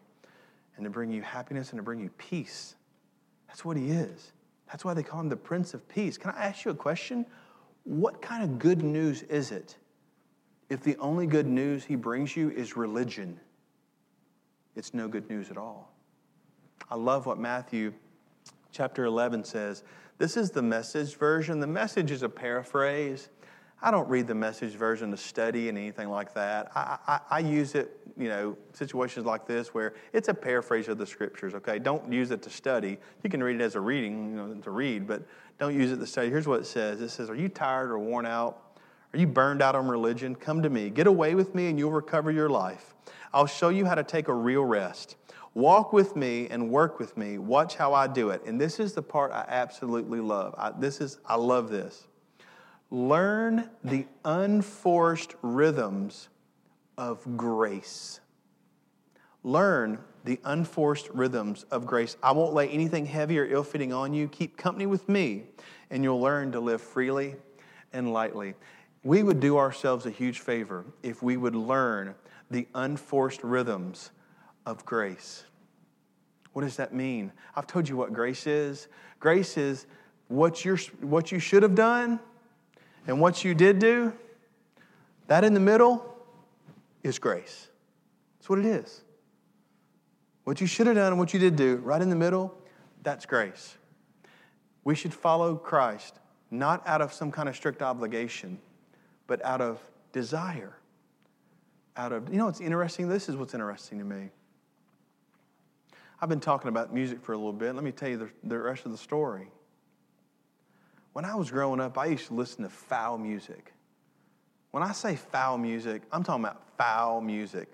and 0.75 0.83
to 0.83 0.91
bring 0.91 1.09
you 1.09 1.23
happiness 1.23 1.71
and 1.71 1.79
to 1.79 1.83
bring 1.83 1.99
you 1.99 2.11
peace. 2.19 2.75
That's 3.47 3.65
what 3.65 3.77
He 3.77 3.89
is. 3.89 4.31
That's 4.67 4.85
why 4.85 4.93
they 4.93 5.01
call 5.01 5.21
Him 5.21 5.29
the 5.29 5.35
Prince 5.35 5.73
of 5.73 5.89
Peace. 5.89 6.19
Can 6.19 6.29
I 6.29 6.49
ask 6.49 6.65
you 6.65 6.69
a 6.69 6.75
question? 6.75 7.25
What 7.83 8.21
kind 8.21 8.43
of 8.43 8.59
good 8.59 8.83
news 8.83 9.23
is 9.23 9.51
it 9.51 9.75
if 10.69 10.81
the 10.81 10.97
only 10.97 11.27
good 11.27 11.47
news 11.47 11.85
He 11.85 11.95
brings 11.95 12.35
you 12.35 12.49
is 12.51 12.75
religion? 12.75 13.39
It's 14.75 14.93
no 14.93 15.07
good 15.07 15.29
news 15.29 15.49
at 15.49 15.57
all. 15.57 15.91
I 16.89 16.95
love 16.95 17.25
what 17.25 17.39
Matthew 17.39 17.93
chapter 18.71 19.05
11 19.05 19.43
says, 19.43 19.83
This 20.17 20.37
is 20.37 20.51
the 20.51 20.61
message 20.61 21.15
version. 21.17 21.59
The 21.59 21.67
message 21.67 22.11
is 22.11 22.23
a 22.23 22.29
paraphrase. 22.29 23.29
I 23.81 23.91
don't 23.91 24.07
read 24.09 24.25
the 24.27 24.35
message 24.35 24.73
version 24.73 25.11
to 25.11 25.17
study 25.17 25.69
and 25.69 25.77
anything 25.77 26.09
like 26.09 26.33
that. 26.33 26.71
I, 26.75 26.97
I, 27.07 27.19
I, 27.29 27.39
use 27.39 27.75
it, 27.75 27.99
you 28.17 28.27
know, 28.27 28.57
situations 28.73 29.25
like 29.25 29.45
this 29.45 29.71
where 29.73 29.93
it's 30.13 30.29
a 30.29 30.33
paraphrase 30.33 30.87
of 30.87 30.97
the 30.97 31.05
scriptures, 31.05 31.53
okay? 31.53 31.77
Don't 31.77 32.11
use 32.11 32.31
it 32.31 32.41
to 32.43 32.49
study. 32.49 32.97
You 33.23 33.29
can 33.29 33.43
read 33.43 33.61
it 33.61 33.63
as 33.63 33.75
a 33.75 33.79
reading, 33.79 34.31
you 34.31 34.35
know, 34.35 34.53
to 34.55 34.71
read, 34.71 35.05
but 35.05 35.21
don't 35.59 35.75
use 35.75 35.91
it 35.91 35.97
to 35.97 36.07
study. 36.07 36.29
Here's 36.29 36.47
what 36.47 36.61
it 36.61 36.65
says 36.65 37.01
It 37.01 37.09
says, 37.09 37.29
Are 37.29 37.35
you 37.35 37.49
tired 37.49 37.91
or 37.91 37.99
worn 37.99 38.25
out? 38.25 38.63
Are 39.17 39.19
you 39.19 39.25
burned 39.25 39.63
out 39.63 39.73
on 39.73 39.87
religion? 39.87 40.35
Come 40.35 40.61
to 40.61 40.69
me. 40.69 40.91
Get 40.91 41.07
away 41.07 41.33
with 41.33 41.55
me 41.55 41.69
and 41.69 41.79
you'll 41.79 41.89
recover 41.89 42.29
your 42.29 42.49
life. 42.49 42.93
I'll 43.33 43.47
show 43.47 43.69
you 43.69 43.83
how 43.83 43.95
to 43.95 44.03
take 44.03 44.27
a 44.27 44.33
real 44.33 44.63
rest. 44.63 45.15
Walk 45.55 45.91
with 45.91 46.15
me 46.15 46.47
and 46.51 46.69
work 46.69 46.99
with 46.99 47.17
me. 47.17 47.39
Watch 47.39 47.77
how 47.77 47.95
I 47.95 48.05
do 48.05 48.29
it. 48.29 48.43
And 48.45 48.61
this 48.61 48.79
is 48.79 48.93
the 48.93 49.01
part 49.01 49.31
I 49.31 49.43
absolutely 49.47 50.19
love. 50.19 50.53
I, 50.55 50.69
this 50.69 51.01
is, 51.01 51.17
I 51.25 51.35
love 51.35 51.71
this. 51.71 52.07
Learn 52.91 53.67
the 53.83 54.05
unforced 54.23 55.33
rhythms 55.41 56.29
of 56.95 57.25
grace. 57.35 58.19
Learn 59.41 59.97
the 60.25 60.39
unforced 60.43 61.09
rhythms 61.09 61.65
of 61.71 61.87
grace. 61.87 62.17
I 62.21 62.33
won't 62.33 62.53
lay 62.53 62.69
anything 62.69 63.07
heavy 63.07 63.39
or 63.39 63.47
ill 63.47 63.63
fitting 63.63 63.91
on 63.93 64.13
you. 64.13 64.27
Keep 64.27 64.57
company 64.57 64.85
with 64.85 65.09
me, 65.09 65.45
and 65.89 66.03
you'll 66.03 66.21
learn 66.21 66.51
to 66.51 66.59
live 66.59 66.83
freely 66.83 67.35
and 67.93 68.13
lightly. 68.13 68.53
We 69.07 69.23
would 69.23 69.39
do 69.39 69.57
ourselves 69.57 70.05
a 70.05 70.11
huge 70.11 70.41
favor 70.41 70.83
if 71.01 71.23
we 71.23 71.37
would 71.37 71.55
learn 71.55 72.13
the 72.51 72.67
unforced 72.75 73.41
rhythms 73.41 74.11
of 74.65 74.83
grace. 74.83 75.45
What 76.51 76.63
does 76.63 76.75
that 76.75 76.93
mean? 76.93 77.31
I've 77.55 77.67
told 77.67 77.87
you 77.87 77.95
what 77.95 78.11
grace 78.11 78.45
is. 78.45 78.89
Grace 79.21 79.55
is 79.55 79.85
what, 80.27 80.65
you're, 80.65 80.75
what 80.99 81.31
you 81.31 81.39
should 81.39 81.63
have 81.63 81.73
done 81.73 82.19
and 83.07 83.21
what 83.21 83.45
you 83.45 83.55
did 83.55 83.79
do. 83.79 84.11
That 85.27 85.45
in 85.45 85.53
the 85.53 85.61
middle 85.61 86.03
is 87.01 87.17
grace. 87.17 87.69
That's 88.37 88.49
what 88.49 88.59
it 88.59 88.65
is. 88.65 89.03
What 90.43 90.59
you 90.59 90.67
should 90.67 90.85
have 90.85 90.97
done 90.97 91.13
and 91.13 91.17
what 91.17 91.33
you 91.33 91.39
did 91.39 91.55
do, 91.55 91.77
right 91.77 92.01
in 92.01 92.09
the 92.09 92.15
middle, 92.17 92.53
that's 93.03 93.25
grace. 93.25 93.77
We 94.83 94.95
should 94.95 95.13
follow 95.13 95.55
Christ 95.55 96.19
not 96.51 96.85
out 96.85 97.01
of 97.01 97.13
some 97.13 97.31
kind 97.31 97.47
of 97.47 97.55
strict 97.55 97.81
obligation, 97.81 98.59
but 99.27 99.43
out 99.45 99.61
of 99.61 99.79
desire. 100.11 100.75
Out 101.95 102.11
of, 102.11 102.29
you 102.31 102.37
know 102.37 102.45
what's 102.45 102.61
interesting? 102.61 103.07
This 103.09 103.29
is 103.29 103.35
what's 103.35 103.53
interesting 103.53 103.99
to 103.99 104.05
me. 104.05 104.29
I've 106.19 106.29
been 106.29 106.39
talking 106.39 106.69
about 106.69 106.93
music 106.93 107.21
for 107.21 107.33
a 107.33 107.37
little 107.37 107.53
bit. 107.53 107.75
Let 107.75 107.83
me 107.83 107.91
tell 107.91 108.09
you 108.09 108.17
the, 108.17 108.29
the 108.43 108.57
rest 108.57 108.85
of 108.85 108.91
the 108.91 108.97
story. 108.97 109.51
When 111.13 111.25
I 111.25 111.35
was 111.35 111.51
growing 111.51 111.79
up, 111.79 111.97
I 111.97 112.05
used 112.05 112.27
to 112.27 112.33
listen 112.33 112.63
to 112.63 112.69
foul 112.69 113.17
music. 113.17 113.73
When 114.71 114.83
I 114.83 114.91
say 114.91 115.15
foul 115.15 115.57
music, 115.57 116.03
I'm 116.11 116.23
talking 116.23 116.43
about 116.43 116.61
foul 116.77 117.21
music. 117.21 117.67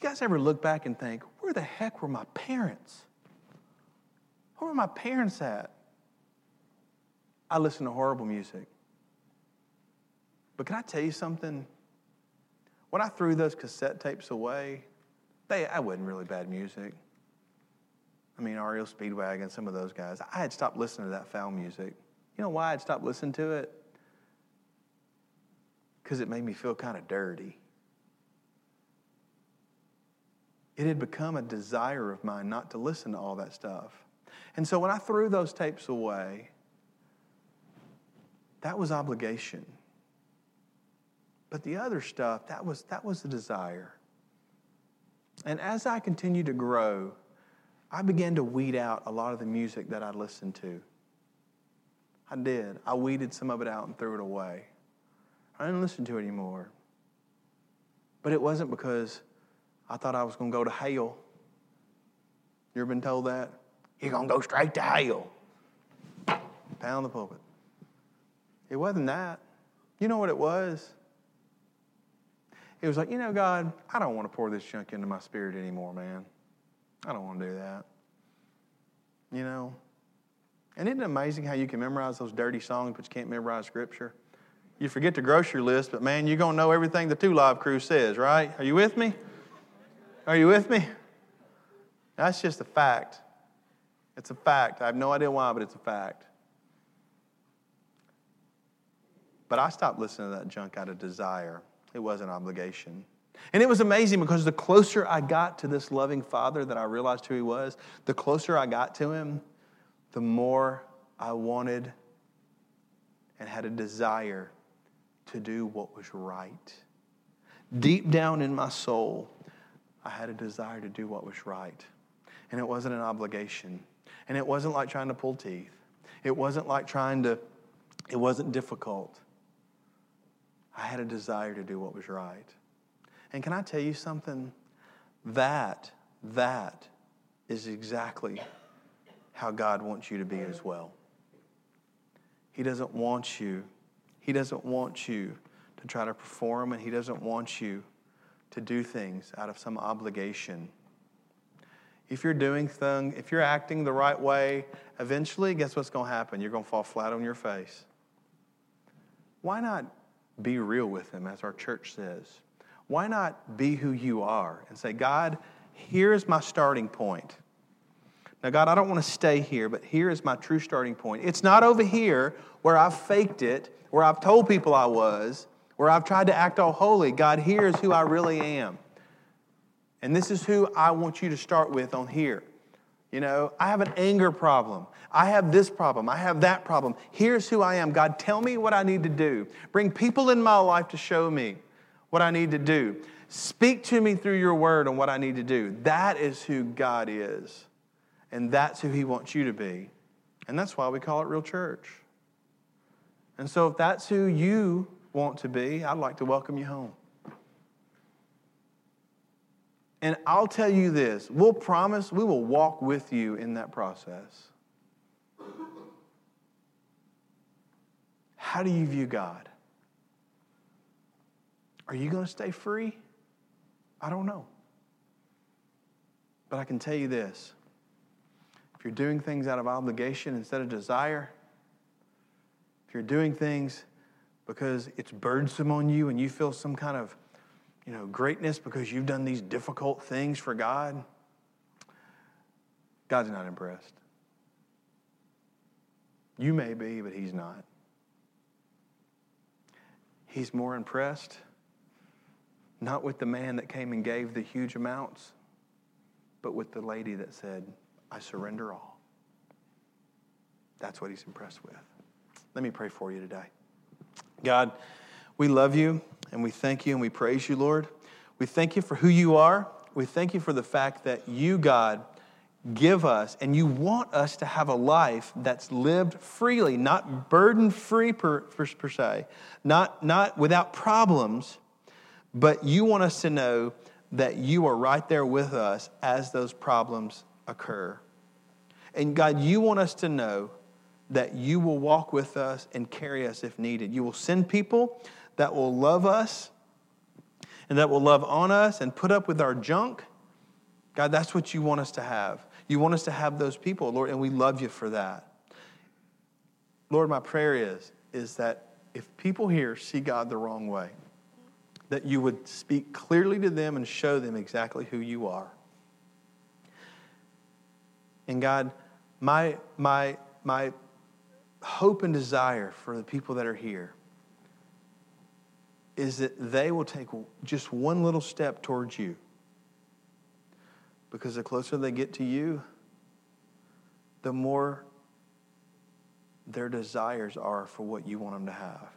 You 0.00 0.08
guys 0.08 0.22
ever 0.22 0.38
look 0.38 0.60
back 0.62 0.86
and 0.86 0.98
think, 0.98 1.22
where 1.40 1.52
the 1.52 1.62
heck 1.62 2.02
were 2.02 2.08
my 2.08 2.24
parents? 2.34 3.02
Where 4.58 4.68
were 4.68 4.74
my 4.74 4.86
parents 4.86 5.40
at? 5.40 5.70
I 7.50 7.58
listened 7.58 7.86
to 7.86 7.92
horrible 7.92 8.26
music. 8.26 8.66
But 10.62 10.68
can 10.68 10.76
I 10.76 10.82
tell 10.82 11.00
you 11.00 11.10
something? 11.10 11.66
When 12.90 13.02
I 13.02 13.08
threw 13.08 13.34
those 13.34 13.52
cassette 13.52 13.98
tapes 13.98 14.30
away, 14.30 14.84
they, 15.48 15.66
I 15.66 15.80
wasn't 15.80 16.06
really 16.06 16.24
bad 16.24 16.48
music. 16.48 16.94
I 18.38 18.42
mean, 18.42 18.54
REO 18.54 18.84
Speedwagon, 18.84 19.50
some 19.50 19.66
of 19.66 19.74
those 19.74 19.92
guys. 19.92 20.20
I 20.32 20.38
had 20.38 20.52
stopped 20.52 20.76
listening 20.76 21.08
to 21.08 21.10
that 21.10 21.26
foul 21.26 21.50
music. 21.50 21.94
You 22.38 22.44
know 22.44 22.48
why 22.48 22.74
I'd 22.74 22.80
stopped 22.80 23.02
listening 23.02 23.32
to 23.32 23.50
it? 23.50 23.72
Because 26.04 26.20
it 26.20 26.28
made 26.28 26.44
me 26.44 26.52
feel 26.52 26.76
kind 26.76 26.96
of 26.96 27.08
dirty. 27.08 27.58
It 30.76 30.86
had 30.86 31.00
become 31.00 31.34
a 31.34 31.42
desire 31.42 32.12
of 32.12 32.22
mine 32.22 32.48
not 32.48 32.70
to 32.70 32.78
listen 32.78 33.10
to 33.10 33.18
all 33.18 33.34
that 33.34 33.52
stuff. 33.52 33.90
And 34.56 34.68
so 34.68 34.78
when 34.78 34.92
I 34.92 34.98
threw 34.98 35.28
those 35.28 35.52
tapes 35.52 35.88
away, 35.88 36.50
that 38.60 38.78
was 38.78 38.92
obligation. 38.92 39.66
But 41.52 41.62
the 41.62 41.76
other 41.76 42.00
stuff, 42.00 42.46
that 42.46 42.64
was, 42.64 42.80
that 42.84 43.04
was 43.04 43.26
a 43.26 43.28
desire. 43.28 43.92
And 45.44 45.60
as 45.60 45.84
I 45.84 46.00
continued 46.00 46.46
to 46.46 46.54
grow, 46.54 47.12
I 47.90 48.00
began 48.00 48.34
to 48.36 48.42
weed 48.42 48.74
out 48.74 49.02
a 49.04 49.12
lot 49.12 49.34
of 49.34 49.38
the 49.38 49.44
music 49.44 49.90
that 49.90 50.02
I 50.02 50.12
listened 50.12 50.54
to. 50.56 50.80
I 52.30 52.36
did. 52.36 52.78
I 52.86 52.94
weeded 52.94 53.34
some 53.34 53.50
of 53.50 53.60
it 53.60 53.68
out 53.68 53.86
and 53.86 53.98
threw 53.98 54.14
it 54.14 54.20
away. 54.20 54.62
I 55.58 55.66
didn't 55.66 55.82
listen 55.82 56.06
to 56.06 56.16
it 56.16 56.22
anymore. 56.22 56.70
But 58.22 58.32
it 58.32 58.40
wasn't 58.40 58.70
because 58.70 59.20
I 59.90 59.98
thought 59.98 60.14
I 60.14 60.24
was 60.24 60.36
going 60.36 60.50
to 60.50 60.56
go 60.56 60.64
to 60.64 60.70
hell. 60.70 61.18
You 62.74 62.80
ever 62.80 62.86
been 62.86 63.02
told 63.02 63.26
that? 63.26 63.50
You're 64.00 64.12
going 64.12 64.26
to 64.26 64.34
go 64.34 64.40
straight 64.40 64.72
to 64.72 64.80
hell. 64.80 65.30
Pound 66.80 67.04
the 67.04 67.10
pulpit. 67.10 67.40
It 68.70 68.76
wasn't 68.76 69.08
that. 69.08 69.38
You 69.98 70.08
know 70.08 70.16
what 70.16 70.30
it 70.30 70.38
was? 70.38 70.94
It 72.82 72.88
was 72.88 72.96
like, 72.96 73.10
you 73.10 73.16
know, 73.16 73.32
God, 73.32 73.72
I 73.92 74.00
don't 74.00 74.16
want 74.16 74.30
to 74.30 74.36
pour 74.36 74.50
this 74.50 74.64
junk 74.64 74.92
into 74.92 75.06
my 75.06 75.20
spirit 75.20 75.54
anymore, 75.56 75.94
man. 75.94 76.24
I 77.06 77.12
don't 77.12 77.24
want 77.24 77.38
to 77.38 77.46
do 77.46 77.54
that. 77.54 77.84
You 79.30 79.44
know? 79.44 79.74
And 80.76 80.88
isn't 80.88 81.00
it 81.00 81.04
amazing 81.04 81.44
how 81.44 81.54
you 81.54 81.68
can 81.68 81.78
memorize 81.78 82.18
those 82.18 82.32
dirty 82.32 82.58
songs, 82.58 82.94
but 82.96 83.06
you 83.06 83.10
can't 83.10 83.28
memorize 83.28 83.66
scripture? 83.66 84.14
You 84.80 84.88
forget 84.88 85.14
the 85.14 85.22
grocery 85.22 85.60
list, 85.60 85.92
but 85.92 86.02
man, 86.02 86.26
you're 86.26 86.36
going 86.36 86.54
to 86.54 86.56
know 86.56 86.72
everything 86.72 87.08
the 87.08 87.14
Two 87.14 87.34
Live 87.34 87.60
Crew 87.60 87.78
says, 87.78 88.18
right? 88.18 88.52
Are 88.58 88.64
you 88.64 88.74
with 88.74 88.96
me? 88.96 89.14
Are 90.26 90.36
you 90.36 90.48
with 90.48 90.68
me? 90.68 90.84
That's 92.16 92.42
just 92.42 92.60
a 92.60 92.64
fact. 92.64 93.20
It's 94.16 94.30
a 94.30 94.34
fact. 94.34 94.82
I 94.82 94.86
have 94.86 94.96
no 94.96 95.12
idea 95.12 95.30
why, 95.30 95.52
but 95.52 95.62
it's 95.62 95.74
a 95.74 95.78
fact. 95.78 96.24
But 99.48 99.60
I 99.60 99.68
stopped 99.68 100.00
listening 100.00 100.32
to 100.32 100.38
that 100.38 100.48
junk 100.48 100.76
out 100.76 100.88
of 100.88 100.98
desire. 100.98 101.62
It 101.94 101.98
was 101.98 102.20
an 102.20 102.28
obligation. 102.28 103.04
And 103.52 103.62
it 103.62 103.68
was 103.68 103.80
amazing 103.80 104.20
because 104.20 104.44
the 104.44 104.52
closer 104.52 105.06
I 105.06 105.20
got 105.20 105.58
to 105.58 105.68
this 105.68 105.90
loving 105.90 106.22
Father 106.22 106.64
that 106.64 106.76
I 106.76 106.84
realized 106.84 107.26
who 107.26 107.34
He 107.34 107.42
was, 107.42 107.76
the 108.04 108.14
closer 108.14 108.56
I 108.56 108.66
got 108.66 108.94
to 108.96 109.12
Him, 109.12 109.40
the 110.12 110.20
more 110.20 110.84
I 111.18 111.32
wanted 111.32 111.92
and 113.40 113.48
had 113.48 113.64
a 113.64 113.70
desire 113.70 114.50
to 115.26 115.40
do 115.40 115.66
what 115.66 115.96
was 115.96 116.14
right. 116.14 116.74
Deep 117.78 118.10
down 118.10 118.42
in 118.42 118.54
my 118.54 118.68
soul, 118.68 119.28
I 120.04 120.10
had 120.10 120.28
a 120.28 120.34
desire 120.34 120.80
to 120.80 120.88
do 120.88 121.06
what 121.06 121.24
was 121.24 121.46
right. 121.46 121.84
And 122.50 122.60
it 122.60 122.68
wasn't 122.68 122.94
an 122.94 123.00
obligation. 123.00 123.82
And 124.28 124.36
it 124.36 124.46
wasn't 124.46 124.74
like 124.74 124.88
trying 124.88 125.08
to 125.08 125.14
pull 125.14 125.34
teeth. 125.34 125.72
It 126.22 126.36
wasn't 126.36 126.68
like 126.68 126.86
trying 126.86 127.22
to, 127.24 127.38
it 128.08 128.16
wasn't 128.16 128.52
difficult. 128.52 129.18
I 130.76 130.82
had 130.82 131.00
a 131.00 131.04
desire 131.04 131.54
to 131.54 131.62
do 131.62 131.78
what 131.78 131.94
was 131.94 132.08
right. 132.08 132.48
And 133.32 133.42
can 133.42 133.52
I 133.52 133.62
tell 133.62 133.80
you 133.80 133.94
something? 133.94 134.52
That, 135.24 135.90
that 136.22 136.86
is 137.48 137.66
exactly 137.66 138.40
how 139.32 139.50
God 139.50 139.82
wants 139.82 140.10
you 140.10 140.18
to 140.18 140.24
be 140.24 140.40
as 140.40 140.64
well. 140.64 140.92
He 142.52 142.62
doesn't 142.62 142.94
want 142.94 143.40
you, 143.40 143.64
He 144.20 144.32
doesn't 144.32 144.64
want 144.64 145.08
you 145.08 145.36
to 145.80 145.86
try 145.86 146.04
to 146.04 146.14
perform, 146.14 146.72
and 146.72 146.80
He 146.80 146.90
doesn't 146.90 147.22
want 147.22 147.60
you 147.60 147.82
to 148.50 148.60
do 148.60 148.82
things 148.82 149.32
out 149.38 149.48
of 149.48 149.58
some 149.58 149.78
obligation. 149.78 150.68
If 152.08 152.22
you're 152.22 152.34
doing 152.34 152.68
things, 152.68 153.14
if 153.16 153.32
you're 153.32 153.40
acting 153.40 153.84
the 153.84 153.92
right 153.92 154.18
way, 154.18 154.66
eventually, 155.00 155.54
guess 155.54 155.74
what's 155.74 155.88
going 155.88 156.06
to 156.06 156.12
happen? 156.12 156.40
You're 156.40 156.50
going 156.50 156.64
to 156.64 156.68
fall 156.68 156.82
flat 156.82 157.12
on 157.12 157.24
your 157.24 157.34
face. 157.34 157.86
Why 159.40 159.60
not 159.60 159.86
be 160.40 160.58
real 160.58 160.86
with 160.86 161.10
Him, 161.12 161.26
as 161.26 161.42
our 161.42 161.52
church 161.52 161.94
says? 161.94 162.40
Why 162.86 163.08
not 163.08 163.56
be 163.56 163.74
who 163.74 163.92
you 163.92 164.22
are 164.22 164.64
and 164.68 164.76
say, 164.76 164.92
God, 164.92 165.38
here's 165.72 166.28
my 166.28 166.40
starting 166.40 166.88
point. 166.88 167.36
Now, 168.42 168.50
God, 168.50 168.68
I 168.68 168.74
don't 168.74 168.88
want 168.88 169.02
to 169.02 169.10
stay 169.10 169.40
here, 169.40 169.68
but 169.68 169.84
here 169.84 170.10
is 170.10 170.24
my 170.24 170.36
true 170.36 170.58
starting 170.58 170.94
point. 170.94 171.22
It's 171.24 171.42
not 171.42 171.62
over 171.62 171.82
here 171.82 172.34
where 172.62 172.76
I've 172.76 172.98
faked 172.98 173.42
it, 173.42 173.76
where 173.90 174.02
I've 174.02 174.20
told 174.20 174.48
people 174.48 174.74
I 174.74 174.86
was, 174.86 175.46
where 175.76 175.88
I've 175.88 176.04
tried 176.04 176.26
to 176.26 176.34
act 176.34 176.58
all 176.58 176.72
holy. 176.72 177.12
God, 177.12 177.38
here's 177.38 177.76
who 177.80 177.92
I 177.92 178.00
really 178.00 178.40
am. 178.40 178.78
And 180.02 180.14
this 180.14 180.30
is 180.30 180.44
who 180.44 180.68
I 180.74 180.90
want 180.90 181.22
you 181.22 181.28
to 181.28 181.36
start 181.36 181.70
with 181.70 181.94
on 181.94 182.08
here. 182.08 182.42
You 183.12 183.20
know, 183.20 183.52
I 183.60 183.68
have 183.68 183.82
an 183.82 183.92
anger 183.96 184.32
problem. 184.32 184.86
I 185.12 185.26
have 185.26 185.52
this 185.52 185.68
problem. 185.68 186.08
I 186.08 186.16
have 186.16 186.40
that 186.40 186.64
problem. 186.64 186.94
Here's 187.10 187.48
who 187.48 187.60
I 187.60 187.76
am. 187.76 187.92
God, 187.92 188.18
tell 188.18 188.40
me 188.40 188.56
what 188.56 188.72
I 188.72 188.82
need 188.82 189.02
to 189.02 189.10
do. 189.10 189.46
Bring 189.70 189.90
people 189.90 190.30
in 190.30 190.42
my 190.42 190.58
life 190.58 190.88
to 190.88 190.96
show 190.96 191.30
me 191.30 191.56
what 192.08 192.22
I 192.22 192.30
need 192.30 192.50
to 192.52 192.58
do. 192.58 192.96
Speak 193.28 193.84
to 193.84 194.00
me 194.00 194.14
through 194.14 194.38
your 194.38 194.54
word 194.54 194.88
on 194.88 194.96
what 194.96 195.10
I 195.10 195.18
need 195.18 195.36
to 195.36 195.42
do. 195.42 195.76
That 195.82 196.16
is 196.16 196.42
who 196.42 196.64
God 196.64 197.08
is. 197.10 197.66
And 198.32 198.50
that's 198.50 198.80
who 198.80 198.88
He 198.88 199.04
wants 199.04 199.34
you 199.34 199.44
to 199.44 199.52
be. 199.52 199.90
And 200.48 200.58
that's 200.58 200.76
why 200.78 200.88
we 200.88 200.98
call 200.98 201.20
it 201.20 201.26
Real 201.26 201.42
Church. 201.42 201.88
And 203.36 203.48
so, 203.48 203.66
if 203.68 203.76
that's 203.76 204.08
who 204.08 204.24
you 204.24 204.86
want 205.12 205.38
to 205.38 205.48
be, 205.48 205.84
I'd 205.84 205.98
like 205.98 206.16
to 206.18 206.24
welcome 206.24 206.56
you 206.56 206.64
home. 206.64 206.92
And 210.02 210.16
I'll 210.26 210.48
tell 210.48 210.68
you 210.68 210.90
this 210.90 211.30
we'll 211.30 211.52
promise 211.52 212.12
we 212.12 212.24
will 212.24 212.44
walk 212.44 212.82
with 212.82 213.12
you 213.12 213.36
in 213.36 213.54
that 213.54 213.70
process. 213.70 214.48
How 218.36 218.62
do 218.62 218.70
you 218.70 218.84
view 218.84 219.06
God? 219.06 219.48
Are 221.88 221.94
you 221.94 222.10
going 222.10 222.24
to 222.24 222.30
stay 222.30 222.50
free? 222.50 222.98
I 224.00 224.10
don't 224.10 224.26
know. 224.26 224.44
But 226.48 226.58
I 226.58 226.64
can 226.64 226.78
tell 226.78 226.94
you 226.94 227.08
this 227.08 227.54
if 228.76 228.84
you're 228.84 228.92
doing 228.92 229.20
things 229.20 229.46
out 229.46 229.60
of 229.60 229.68
obligation 229.68 230.34
instead 230.34 230.60
of 230.60 230.68
desire, 230.68 231.30
if 232.88 232.94
you're 232.94 233.02
doing 233.02 233.32
things 233.32 233.84
because 234.46 234.90
it's 234.96 235.12
burdensome 235.12 235.70
on 235.70 235.88
you 235.88 236.08
and 236.08 236.20
you 236.20 236.28
feel 236.28 236.52
some 236.52 236.74
kind 236.74 236.96
of 236.96 237.16
you 237.86 237.92
know, 237.92 238.06
greatness 238.06 238.58
because 238.58 238.92
you've 238.92 239.06
done 239.06 239.24
these 239.24 239.40
difficult 239.40 240.02
things 240.02 240.38
for 240.38 240.54
God, 240.54 241.02
God's 243.08 243.30
not 243.30 243.46
impressed. 243.46 243.94
You 246.38 246.54
may 246.54 246.74
be, 246.74 247.00
but 247.00 247.12
He's 247.12 247.32
not. 247.32 247.64
He's 250.26 250.54
more 250.54 250.76
impressed 250.76 251.38
not 252.80 253.04
with 253.04 253.18
the 253.18 253.26
man 253.26 253.56
that 253.56 253.68
came 253.68 253.92
and 253.92 254.02
gave 254.04 254.34
the 254.34 254.40
huge 254.40 254.74
amounts, 254.74 255.32
but 256.42 256.52
with 256.52 256.72
the 256.72 256.80
lady 256.80 257.14
that 257.14 257.32
said, 257.32 257.64
I 258.10 258.18
surrender 258.18 258.72
all. 258.72 258.98
That's 260.80 261.00
what 261.00 261.10
He's 261.10 261.22
impressed 261.26 261.64
with. 261.64 261.76
Let 262.54 262.64
me 262.64 262.70
pray 262.70 262.88
for 262.88 263.12
you 263.12 263.20
today. 263.20 263.44
God, 264.42 264.72
we 265.38 265.46
love 265.46 265.76
you 265.76 266.02
and 266.32 266.42
we 266.42 266.50
thank 266.50 266.86
you 266.86 266.94
and 266.94 267.00
we 267.00 267.10
praise 267.10 267.48
you, 267.48 267.56
Lord. 267.56 267.86
We 268.38 268.46
thank 268.46 268.74
you 268.74 268.82
for 268.82 268.96
who 268.96 269.08
you 269.08 269.36
are. 269.36 269.68
We 269.94 270.06
thank 270.06 270.34
you 270.34 270.40
for 270.40 270.52
the 270.52 270.62
fact 270.62 271.04
that 271.04 271.28
you, 271.28 271.58
God, 271.58 272.02
give 272.74 273.04
us 273.04 273.36
and 273.40 273.54
you 273.54 273.66
want 273.66 274.12
us 274.14 274.36
to 274.38 274.46
have 274.46 274.68
a 274.68 274.74
life 274.74 275.32
that's 275.36 275.70
lived 275.70 276.14
freely, 276.14 276.76
not 276.76 277.28
burden 277.28 277.70
free 277.70 278.12
per, 278.12 278.40
per, 278.40 278.66
per 278.66 278.88
se, 278.88 279.26
not, 279.62 280.02
not 280.02 280.38
without 280.38 280.72
problems, 280.72 281.58
but 282.34 282.64
you 282.64 282.84
want 282.84 283.02
us 283.02 283.20
to 283.22 283.30
know 283.30 283.72
that 284.12 284.36
you 284.36 284.66
are 284.66 284.76
right 284.76 285.06
there 285.08 285.26
with 285.26 285.52
us 285.52 285.90
as 286.02 286.32
those 286.32 286.52
problems 286.52 287.24
occur. 287.46 287.98
And 288.94 289.16
God, 289.16 289.40
you 289.40 289.60
want 289.60 289.78
us 289.78 289.94
to 289.94 290.08
know 290.08 290.50
that 291.14 291.34
you 291.34 291.60
will 291.60 291.78
walk 291.78 292.12
with 292.12 292.36
us 292.36 292.68
and 292.72 292.90
carry 292.90 293.26
us 293.26 293.44
if 293.44 293.58
needed. 293.58 293.94
You 293.94 294.02
will 294.02 294.12
send 294.12 294.48
people 294.48 295.00
that 295.36 295.54
will 295.54 295.74
love 295.74 296.06
us 296.06 296.50
and 297.68 297.78
that 297.78 297.90
will 297.90 298.00
love 298.00 298.24
on 298.24 298.50
us 298.50 298.80
and 298.80 298.94
put 298.94 299.10
up 299.10 299.28
with 299.28 299.40
our 299.40 299.54
junk. 299.54 300.04
God, 300.94 301.12
that's 301.12 301.34
what 301.34 301.54
you 301.54 301.62
want 301.62 301.80
us 301.80 301.90
to 301.92 302.02
have. 302.02 302.46
You 302.68 302.78
want 302.78 302.94
us 302.94 303.04
to 303.04 303.10
have 303.10 303.38
those 303.38 303.56
people, 303.56 303.90
Lord, 303.90 304.10
and 304.10 304.20
we 304.20 304.30
love 304.30 304.60
you 304.60 304.68
for 304.68 304.90
that. 304.90 305.26
Lord, 306.90 307.08
my 307.08 307.20
prayer 307.20 307.54
is, 307.54 307.92
is 308.12 308.36
that 308.36 308.66
if 308.94 309.16
people 309.16 309.48
here 309.48 309.76
see 309.76 310.00
God 310.00 310.28
the 310.28 310.36
wrong 310.36 310.68
way, 310.68 310.90
that 311.88 312.04
you 312.04 312.20
would 312.20 312.46
speak 312.46 312.92
clearly 312.92 313.38
to 313.38 313.50
them 313.50 313.76
and 313.76 313.86
show 313.86 314.20
them 314.20 314.36
exactly 314.36 314.86
who 314.90 314.98
you 314.98 315.26
are. 315.26 315.50
And 318.28 318.40
God, 318.40 318.70
my, 319.20 319.56
my, 319.76 320.16
my 320.44 320.72
hope 321.62 322.02
and 322.02 322.12
desire 322.12 322.72
for 322.72 322.96
the 322.96 323.02
people 323.02 323.36
that 323.36 323.46
are 323.46 323.54
here 323.54 323.94
is 325.96 326.18
that 326.18 326.32
they 326.38 326.70
will 326.70 326.84
take 326.84 327.08
just 327.44 327.72
one 327.72 328.02
little 328.02 328.20
step 328.20 328.62
towards 328.62 328.98
you. 328.98 329.16
Because 331.10 331.34
the 331.34 331.42
closer 331.42 331.76
they 331.76 331.90
get 331.90 332.14
to 332.14 332.24
you, 332.24 332.62
the 334.22 334.32
more 334.32 334.84
their 336.46 336.68
desires 336.68 337.36
are 337.36 337.66
for 337.66 337.84
what 337.84 338.06
you 338.06 338.18
want 338.18 338.34
them 338.34 338.46
to 338.46 338.52
have. 338.52 338.88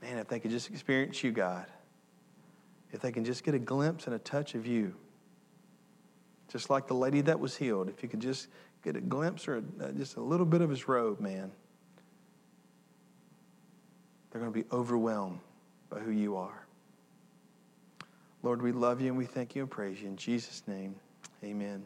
Man, 0.00 0.18
if 0.18 0.28
they 0.28 0.38
could 0.38 0.50
just 0.50 0.70
experience 0.70 1.22
you, 1.22 1.32
God, 1.32 1.66
if 2.92 3.00
they 3.00 3.12
can 3.12 3.24
just 3.24 3.44
get 3.44 3.54
a 3.54 3.58
glimpse 3.58 4.06
and 4.06 4.14
a 4.14 4.18
touch 4.18 4.54
of 4.54 4.66
you, 4.66 4.94
just 6.48 6.70
like 6.70 6.86
the 6.86 6.94
lady 6.94 7.20
that 7.22 7.40
was 7.40 7.56
healed, 7.56 7.88
if 7.88 8.02
you 8.02 8.08
could 8.08 8.20
just 8.20 8.48
get 8.82 8.96
a 8.96 9.00
glimpse 9.00 9.48
or 9.48 9.58
a, 9.58 9.84
uh, 9.84 9.92
just 9.92 10.16
a 10.16 10.20
little 10.20 10.46
bit 10.46 10.60
of 10.60 10.70
his 10.70 10.88
robe, 10.88 11.20
man, 11.20 11.50
they're 14.30 14.40
going 14.40 14.52
to 14.52 14.58
be 14.58 14.66
overwhelmed 14.72 15.40
by 15.90 16.00
who 16.00 16.10
you 16.10 16.36
are. 16.36 16.66
Lord, 18.42 18.60
we 18.60 18.72
love 18.72 19.00
you 19.00 19.08
and 19.08 19.16
we 19.16 19.26
thank 19.26 19.54
you 19.54 19.62
and 19.62 19.70
praise 19.70 20.00
you. 20.00 20.08
In 20.08 20.16
Jesus' 20.16 20.62
name, 20.66 20.96
amen. 21.44 21.84